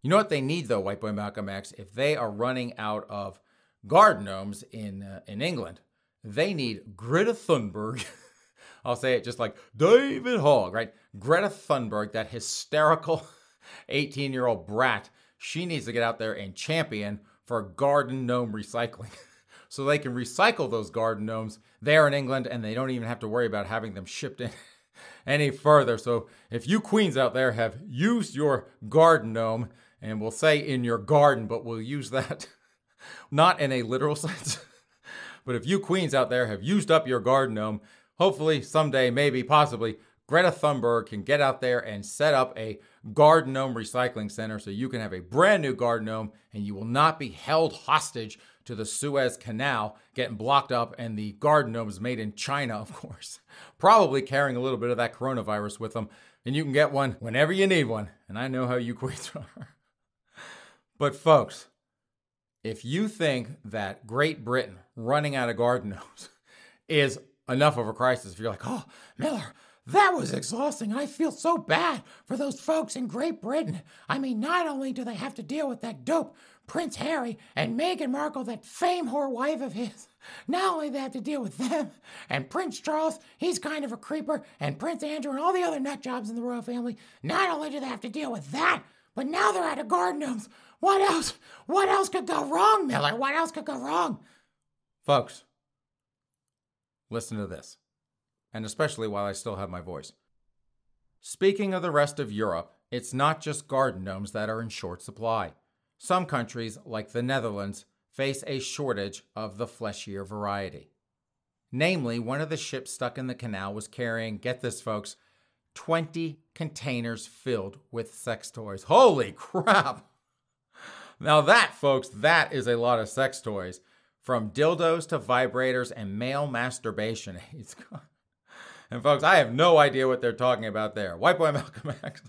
[0.00, 1.72] You know what they need, though, White Boy Malcolm X?
[1.76, 3.40] If they are running out of
[3.86, 5.80] garden gnomes in, uh, in England,
[6.24, 8.04] they need Greta Thunberg.
[8.84, 10.92] I'll say it just like David Hogg, right?
[11.18, 13.26] Greta Thunberg, that hysterical
[13.88, 18.52] 18 year old brat, she needs to get out there and champion for garden gnome
[18.52, 19.10] recycling.
[19.68, 23.20] so they can recycle those garden gnomes there in England and they don't even have
[23.20, 24.50] to worry about having them shipped in
[25.26, 25.98] any further.
[25.98, 29.68] So if you queens out there have used your garden gnome,
[30.00, 32.48] and we'll say in your garden, but we'll use that
[33.30, 34.58] not in a literal sense.
[35.44, 37.80] but if you queens out there have used up your garden gnome,
[38.18, 39.96] hopefully someday, maybe, possibly,
[40.26, 42.80] Greta Thunberg can get out there and set up a
[43.14, 46.74] garden gnome recycling center so you can have a brand new garden gnome and you
[46.74, 51.72] will not be held hostage to the Suez Canal getting blocked up and the garden
[51.72, 53.40] gnomes made in China, of course,
[53.78, 56.08] probably carrying a little bit of that coronavirus with them.
[56.44, 58.10] And you can get one whenever you need one.
[58.28, 59.68] And I know how you queens are.
[60.98, 61.68] but, folks,
[62.66, 66.28] if you think that Great Britain running out of garden gnomes
[66.88, 68.84] is enough of a crisis, if you're like, oh,
[69.16, 69.54] Miller,
[69.86, 70.92] that was exhausting.
[70.92, 73.82] I feel so bad for those folks in Great Britain.
[74.08, 76.36] I mean, not only do they have to deal with that dope
[76.66, 80.08] Prince Harry and Meghan Markle, that fame whore wife of his,
[80.48, 81.92] not only they have to deal with them
[82.28, 85.78] and Prince Charles, he's kind of a creeper, and Prince Andrew and all the other
[85.78, 88.82] nut jobs in the royal family, not only do they have to deal with that,
[89.14, 90.48] but now they're out of garden gnomes.
[90.80, 91.34] What else?
[91.66, 93.16] What else could go wrong, Miller?
[93.16, 94.20] What else could go wrong?
[95.04, 95.44] Folks,
[97.10, 97.78] listen to this
[98.56, 100.14] and especially while I still have my voice.
[101.20, 105.02] Speaking of the rest of Europe, it's not just garden gnomes that are in short
[105.02, 105.52] supply.
[105.98, 110.88] Some countries, like the Netherlands, face a shortage of the fleshier variety.
[111.70, 115.16] Namely, one of the ships stuck in the canal was carrying, get this, folks,
[115.74, 118.84] 20 containers filled with sex toys.
[118.84, 120.06] Holy crap!
[121.18, 123.80] Now, that, folks, that is a lot of sex toys.
[124.22, 127.76] From dildos to vibrators and male masturbation aids.
[128.90, 131.16] And folks, I have no idea what they're talking about there.
[131.16, 132.22] White boy Malcolm X.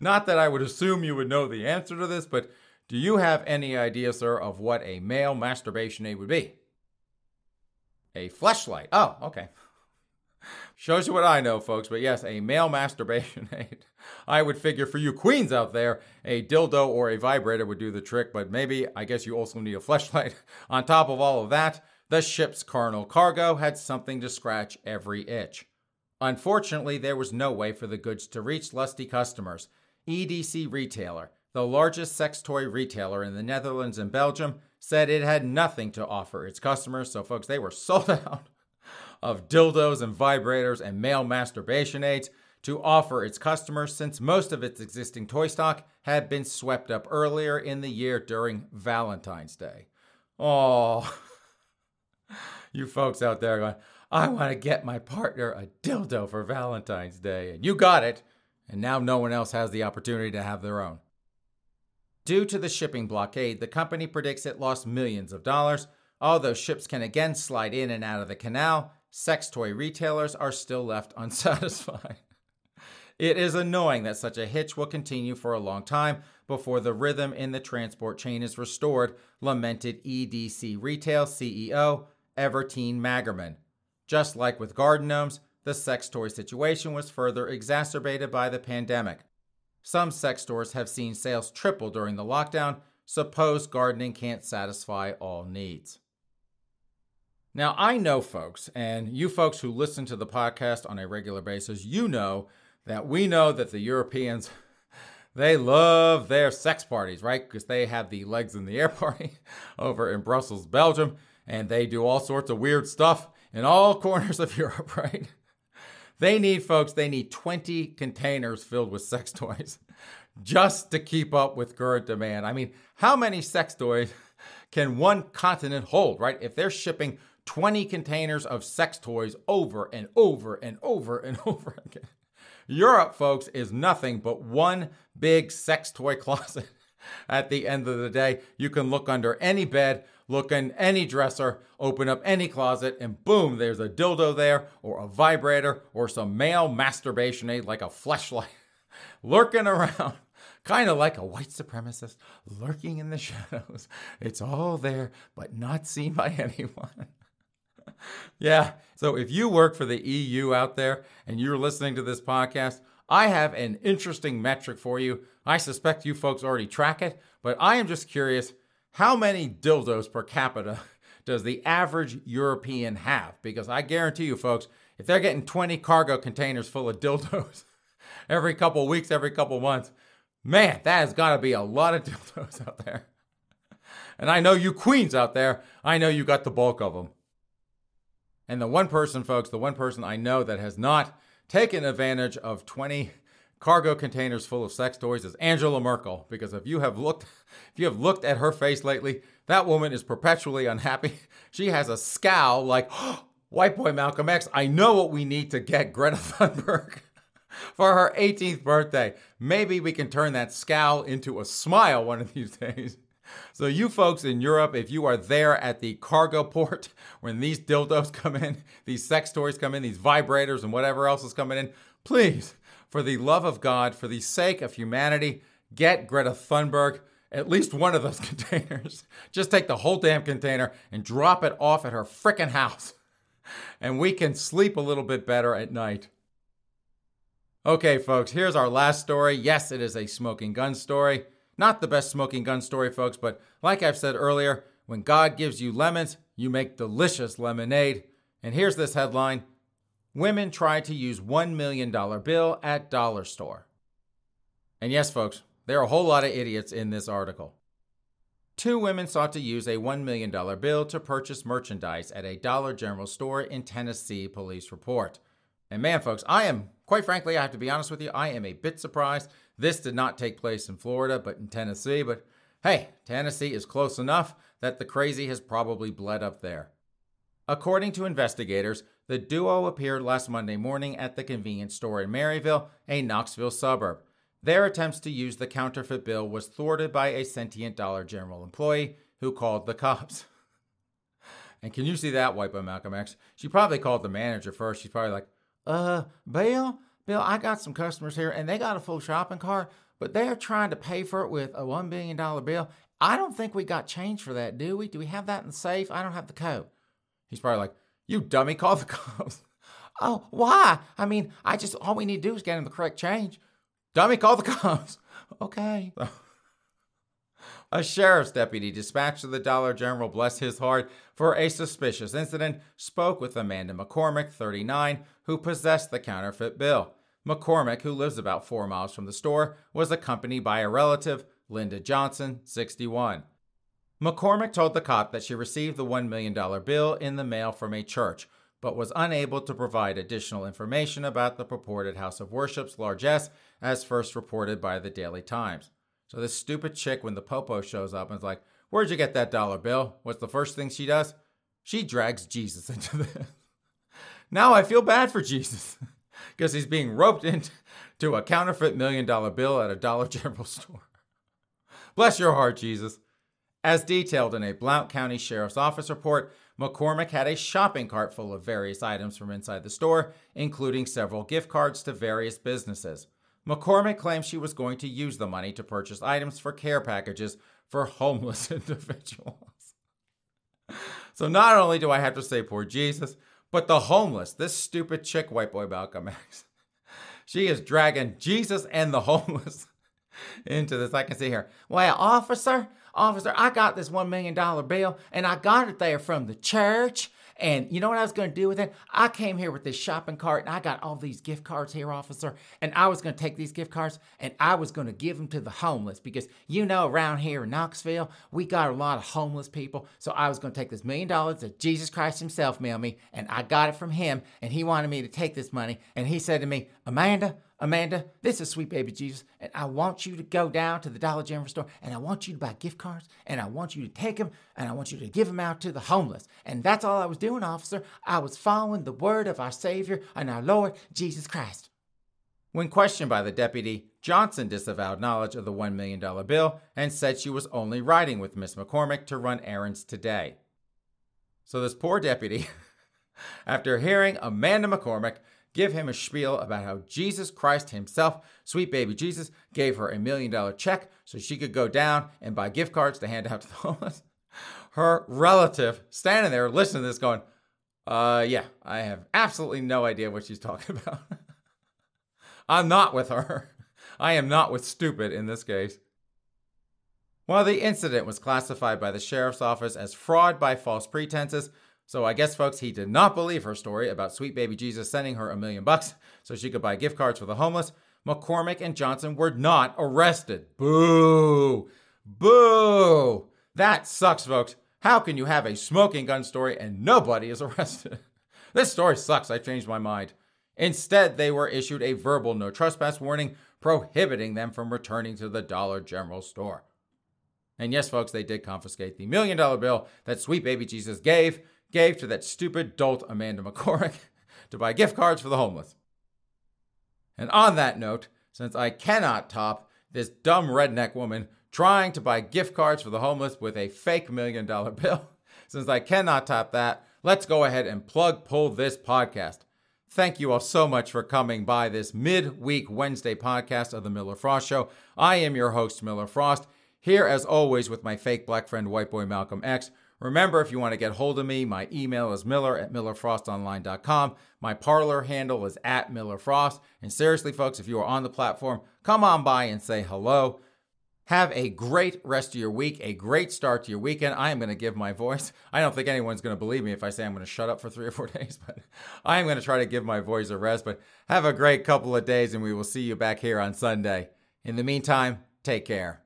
[0.00, 2.50] Not that I would assume you would know the answer to this, but
[2.88, 6.54] do you have any idea, sir, of what a male masturbation aid would be?
[8.14, 8.88] A fleshlight.
[8.92, 9.48] Oh, okay.
[10.78, 11.88] Shows you what I know, folks.
[11.88, 13.86] But yes, a male masturbation aid.
[14.28, 17.90] I would figure for you queens out there, a dildo or a vibrator would do
[17.90, 20.34] the trick, but maybe I guess you also need a Fleshlight.
[20.68, 25.26] On top of all of that, the ship's carnal cargo had something to scratch every
[25.28, 25.66] itch.
[26.20, 29.68] Unfortunately, there was no way for the goods to reach lusty customers.
[30.06, 35.44] EDC Retailer, the largest sex toy retailer in the Netherlands and Belgium, said it had
[35.44, 37.10] nothing to offer its customers.
[37.10, 38.46] So, folks, they were sold out
[39.22, 42.30] of dildos and vibrators and male masturbation aids
[42.62, 47.06] to offer its customers since most of its existing toy stock had been swept up
[47.10, 49.86] earlier in the year during Valentine's Day.
[50.38, 51.16] Oh,
[52.72, 53.74] you folks out there going,
[54.10, 57.50] I want to get my partner a dildo for Valentine's Day.
[57.50, 58.22] And you got it.
[58.68, 60.98] And now no one else has the opportunity to have their own.
[62.24, 65.86] Due to the shipping blockade, the company predicts it lost millions of dollars.
[66.20, 70.52] Although ships can again slide in and out of the canal, sex toy retailers are
[70.52, 72.18] still left unsatisfied.
[73.18, 76.92] it is annoying that such a hitch will continue for a long time before the
[76.92, 82.04] rhythm in the transport chain is restored, lamented EDC Retail CEO
[82.36, 83.56] Evertine Magerman.
[84.06, 89.20] Just like with garden gnomes, the sex toy situation was further exacerbated by the pandemic.
[89.82, 92.80] Some sex stores have seen sales triple during the lockdown.
[93.06, 96.00] Suppose gardening can't satisfy all needs.
[97.56, 101.40] Now, I know folks, and you folks who listen to the podcast on a regular
[101.40, 102.48] basis, you know
[102.84, 104.50] that we know that the Europeans,
[105.34, 107.42] they love their sex parties, right?
[107.42, 109.38] Because they have the legs in the air party
[109.78, 114.38] over in Brussels, Belgium, and they do all sorts of weird stuff in all corners
[114.38, 115.26] of Europe, right?
[116.18, 119.78] They need, folks, they need 20 containers filled with sex toys
[120.42, 122.44] just to keep up with current demand.
[122.44, 124.12] I mean, how many sex toys
[124.70, 126.36] can one continent hold, right?
[126.42, 127.16] If they're shipping
[127.46, 132.08] 20 containers of sex toys over and over and over and over again.
[132.68, 136.68] Europe, folks, is nothing but one big sex toy closet.
[137.28, 141.06] At the end of the day, you can look under any bed, look in any
[141.06, 146.08] dresser, open up any closet, and boom, there's a dildo there, or a vibrator, or
[146.08, 148.46] some male masturbation aid like a fleshlight
[149.22, 150.14] lurking around.
[150.64, 153.86] Kind of like a white supremacist lurking in the shadows.
[154.20, 157.06] It's all there, but not seen by anyone.
[158.38, 158.72] yeah.
[158.94, 162.80] So if you work for the EU out there and you're listening to this podcast,
[163.08, 165.20] I have an interesting metric for you.
[165.44, 168.52] I suspect you folks already track it, but I am just curious
[168.92, 170.80] how many dildos per capita
[171.24, 173.40] does the average European have?
[173.42, 174.68] Because I guarantee you, folks,
[174.98, 177.64] if they're getting 20 cargo containers full of dildos
[178.28, 179.92] every couple weeks, every couple months,
[180.42, 183.06] man, that has got to be a lot of dildos out there.
[184.18, 187.10] And I know you queens out there, I know you got the bulk of them.
[188.48, 191.18] And the one person, folks, the one person I know that has not
[191.48, 193.10] taken advantage of 20
[193.58, 196.26] cargo containers full of sex toys is Angela Merkel.
[196.28, 199.92] Because if you have looked, if you have looked at her face lately, that woman
[199.92, 201.12] is perpetually unhappy.
[201.52, 205.50] She has a scowl like, oh, white boy Malcolm X, I know what we need
[205.52, 206.98] to get Greta Thunberg
[207.74, 209.14] for her 18th birthday.
[209.40, 212.98] Maybe we can turn that scowl into a smile one of these days.
[213.52, 216.88] So, you folks in Europe, if you are there at the cargo port
[217.20, 221.24] when these dildos come in, these sex toys come in, these vibrators, and whatever else
[221.24, 221.70] is coming in,
[222.04, 222.54] please,
[222.88, 225.42] for the love of God, for the sake of humanity,
[225.74, 227.00] get Greta Thunberg
[227.32, 229.04] at least one of those containers.
[229.32, 232.94] Just take the whole damn container and drop it off at her frickin' house.
[233.80, 236.08] And we can sleep a little bit better at night.
[237.64, 239.34] Okay, folks, here's our last story.
[239.34, 241.26] Yes, it is a smoking gun story.
[241.58, 245.60] Not the best smoking gun story, folks, but like I've said earlier, when God gives
[245.60, 248.04] you lemons, you make delicious lemonade.
[248.42, 249.44] And here's this headline
[250.14, 251.90] Women try to use $1 million
[252.22, 253.66] bill at dollar store.
[254.80, 257.54] And yes, folks, there are a whole lot of idiots in this article.
[258.56, 260.30] Two women sought to use a $1 million
[260.60, 265.18] bill to purchase merchandise at a Dollar General store in Tennessee, police report.
[265.70, 268.28] And man, folks, I am, quite frankly, I have to be honest with you, I
[268.28, 272.02] am a bit surprised this did not take place in Florida, but in Tennessee.
[272.02, 272.24] But
[272.62, 276.70] hey, Tennessee is close enough that the crazy has probably bled up there.
[277.48, 282.66] According to investigators, the duo appeared last Monday morning at the convenience store in Maryville,
[282.88, 283.98] a Knoxville suburb.
[284.42, 288.96] Their attempts to use the counterfeit bill was thwarted by a sentient Dollar General employee
[289.20, 290.24] who called the cops.
[291.62, 293.16] And can you see that, White Boy Malcolm X?
[293.34, 294.82] She probably called the manager first.
[294.82, 295.26] She's probably like,
[295.66, 299.70] Uh, Bill, Bill, I got some customers here and they got a full shopping cart,
[300.00, 302.68] but they're trying to pay for it with a $1 billion bill.
[303.00, 304.88] I don't think we got change for that, do we?
[304.88, 305.90] Do we have that in the safe?
[305.90, 306.66] I don't have the code.
[307.30, 307.74] He's probably like,
[308.06, 309.42] You dummy, call the cops.
[310.00, 310.78] oh, why?
[310.98, 313.40] I mean, I just, all we need to do is get him the correct change.
[313.94, 314.98] Dummy, call the cops.
[315.40, 315.92] okay.
[317.72, 322.60] A sheriff's deputy dispatched to the Dollar General, bless his heart, for a suspicious incident,
[322.76, 326.94] spoke with Amanda McCormick, 39, who possessed the counterfeit bill.
[327.26, 331.80] McCormick, who lives about four miles from the store, was accompanied by a relative, Linda
[331.80, 333.24] Johnson, 61.
[334.00, 337.74] McCormick told the cop that she received the $1 million bill in the mail from
[337.74, 338.28] a church,
[338.60, 343.82] but was unable to provide additional information about the purported house of worship's largesse, as
[343.82, 345.70] first reported by the Daily Times.
[346.08, 349.14] So this stupid chick, when the popo shows up and is like, "Where'd you get
[349.14, 351.14] that dollar bill?" What's the first thing she does?
[351.62, 353.26] She drags Jesus into this.
[354.30, 355.78] now I feel bad for Jesus
[356.36, 357.50] because he's being roped into
[358.14, 360.88] a counterfeit million dollar bill at a Dollar General store.
[361.94, 362.98] Bless your heart, Jesus.
[363.64, 368.32] As detailed in a Blount County Sheriff's Office report, McCormick had a shopping cart full
[368.32, 373.08] of various items from inside the store, including several gift cards to various businesses.
[373.46, 377.36] McCormick claimed she was going to use the money to purchase items for care packages
[377.68, 379.74] for homeless individuals.
[381.14, 383.16] so not only do I have to say poor Jesus,
[383.50, 386.44] but the homeless, this stupid chick, white boy Malcolm X,
[387.26, 389.66] she is dragging Jesus and the homeless
[390.46, 390.94] into this.
[390.94, 391.48] I can see here.
[391.68, 394.34] Well, officer, officer, I got this $1 million
[394.66, 398.12] bill and I got it there from the church and you know what I was
[398.12, 398.72] going to do with it?
[398.90, 401.92] I came here with this shopping cart and I got all these gift cards here,
[401.92, 402.34] officer.
[402.60, 405.18] And I was going to take these gift cards and I was going to give
[405.18, 408.98] them to the homeless because you know, around here in Knoxville, we got a lot
[408.98, 409.86] of homeless people.
[409.98, 412.96] So I was going to take this million dollars that Jesus Christ Himself mailed me
[413.12, 414.22] and I got it from Him.
[414.40, 415.78] And He wanted me to take this money.
[415.94, 420.04] And He said to me, Amanda, Amanda, this is sweet baby Jesus, and I want
[420.04, 422.54] you to go down to the Dollar General store and I want you to buy
[422.58, 425.26] gift cards and I want you to take them and I want you to give
[425.26, 426.28] them out to the homeless.
[426.44, 427.82] And that's all I was doing, officer.
[428.04, 431.70] I was following the word of our Savior and our Lord Jesus Christ.
[432.52, 437.18] When questioned by the deputy, Johnson disavowed knowledge of the $1 million bill and said
[437.18, 440.36] she was only riding with Miss McCormick to run errands today.
[441.44, 442.46] So, this poor deputy,
[443.46, 445.16] after hearing Amanda McCormick
[445.56, 449.98] give him a spiel about how Jesus Christ himself, sweet baby Jesus, gave her a
[449.98, 453.40] million dollar check so she could go down and buy gift cards to hand out
[453.40, 454.02] to the homeless.
[454.72, 457.22] Her relative standing there listening to this going,
[457.86, 461.00] uh, yeah, I have absolutely no idea what she's talking about.
[462.48, 463.48] I'm not with her.
[463.98, 465.78] I am not with stupid in this case.
[467.24, 471.48] While the incident was classified by the sheriff's office as fraud by false pretenses,
[471.86, 475.14] so I guess, folks, he did not believe her story about sweet baby Jesus sending
[475.14, 477.72] her a million bucks so she could buy gift cards for the homeless.
[478.06, 480.46] McCormick and Johnson were not arrested.
[480.56, 481.68] Boo!
[482.04, 483.28] Boo!
[483.54, 484.56] That sucks, folks.
[484.80, 487.98] How can you have a smoking gun story and nobody is arrested?
[488.52, 489.30] this story sucks.
[489.30, 490.12] I changed my mind.
[490.56, 495.42] Instead, they were issued a verbal no trespass warning prohibiting them from returning to the
[495.42, 496.64] Dollar General store.
[497.58, 501.40] And yes, folks, they did confiscate the million dollar bill that Sweet Baby Jesus gave
[501.72, 503.94] gave to that stupid dolt Amanda McCormick
[504.50, 505.74] to buy gift cards for the homeless.
[507.18, 512.20] And on that note, since I cannot top this dumb redneck woman trying to buy
[512.20, 515.08] gift cards for the homeless with a fake million dollar bill,
[515.48, 519.38] since I cannot top that, let's go ahead and plug pull this podcast.
[519.88, 524.16] Thank you all so much for coming by this mid-week Wednesday podcast of the Miller
[524.16, 524.68] Frost Show.
[524.98, 526.46] I am your host, Miller Frost,
[526.78, 529.70] here as always with my fake black friend, White Boy Malcolm X.
[530.00, 534.14] Remember, if you want to get hold of me, my email is miller at millerfrostonline.com.
[534.40, 536.60] My Parler handle is at millerfrost.
[536.82, 540.40] And seriously, folks, if you are on the platform, come on by and say hello.
[541.06, 544.16] Have a great rest of your week, a great start to your weekend.
[544.16, 545.32] I am going to give my voice.
[545.52, 547.48] I don't think anyone's going to believe me if I say I'm going to shut
[547.48, 548.58] up for three or four days, but
[549.04, 550.64] I am going to try to give my voice a rest.
[550.64, 553.54] But have a great couple of days, and we will see you back here on
[553.54, 554.10] Sunday.
[554.44, 556.05] In the meantime, take care.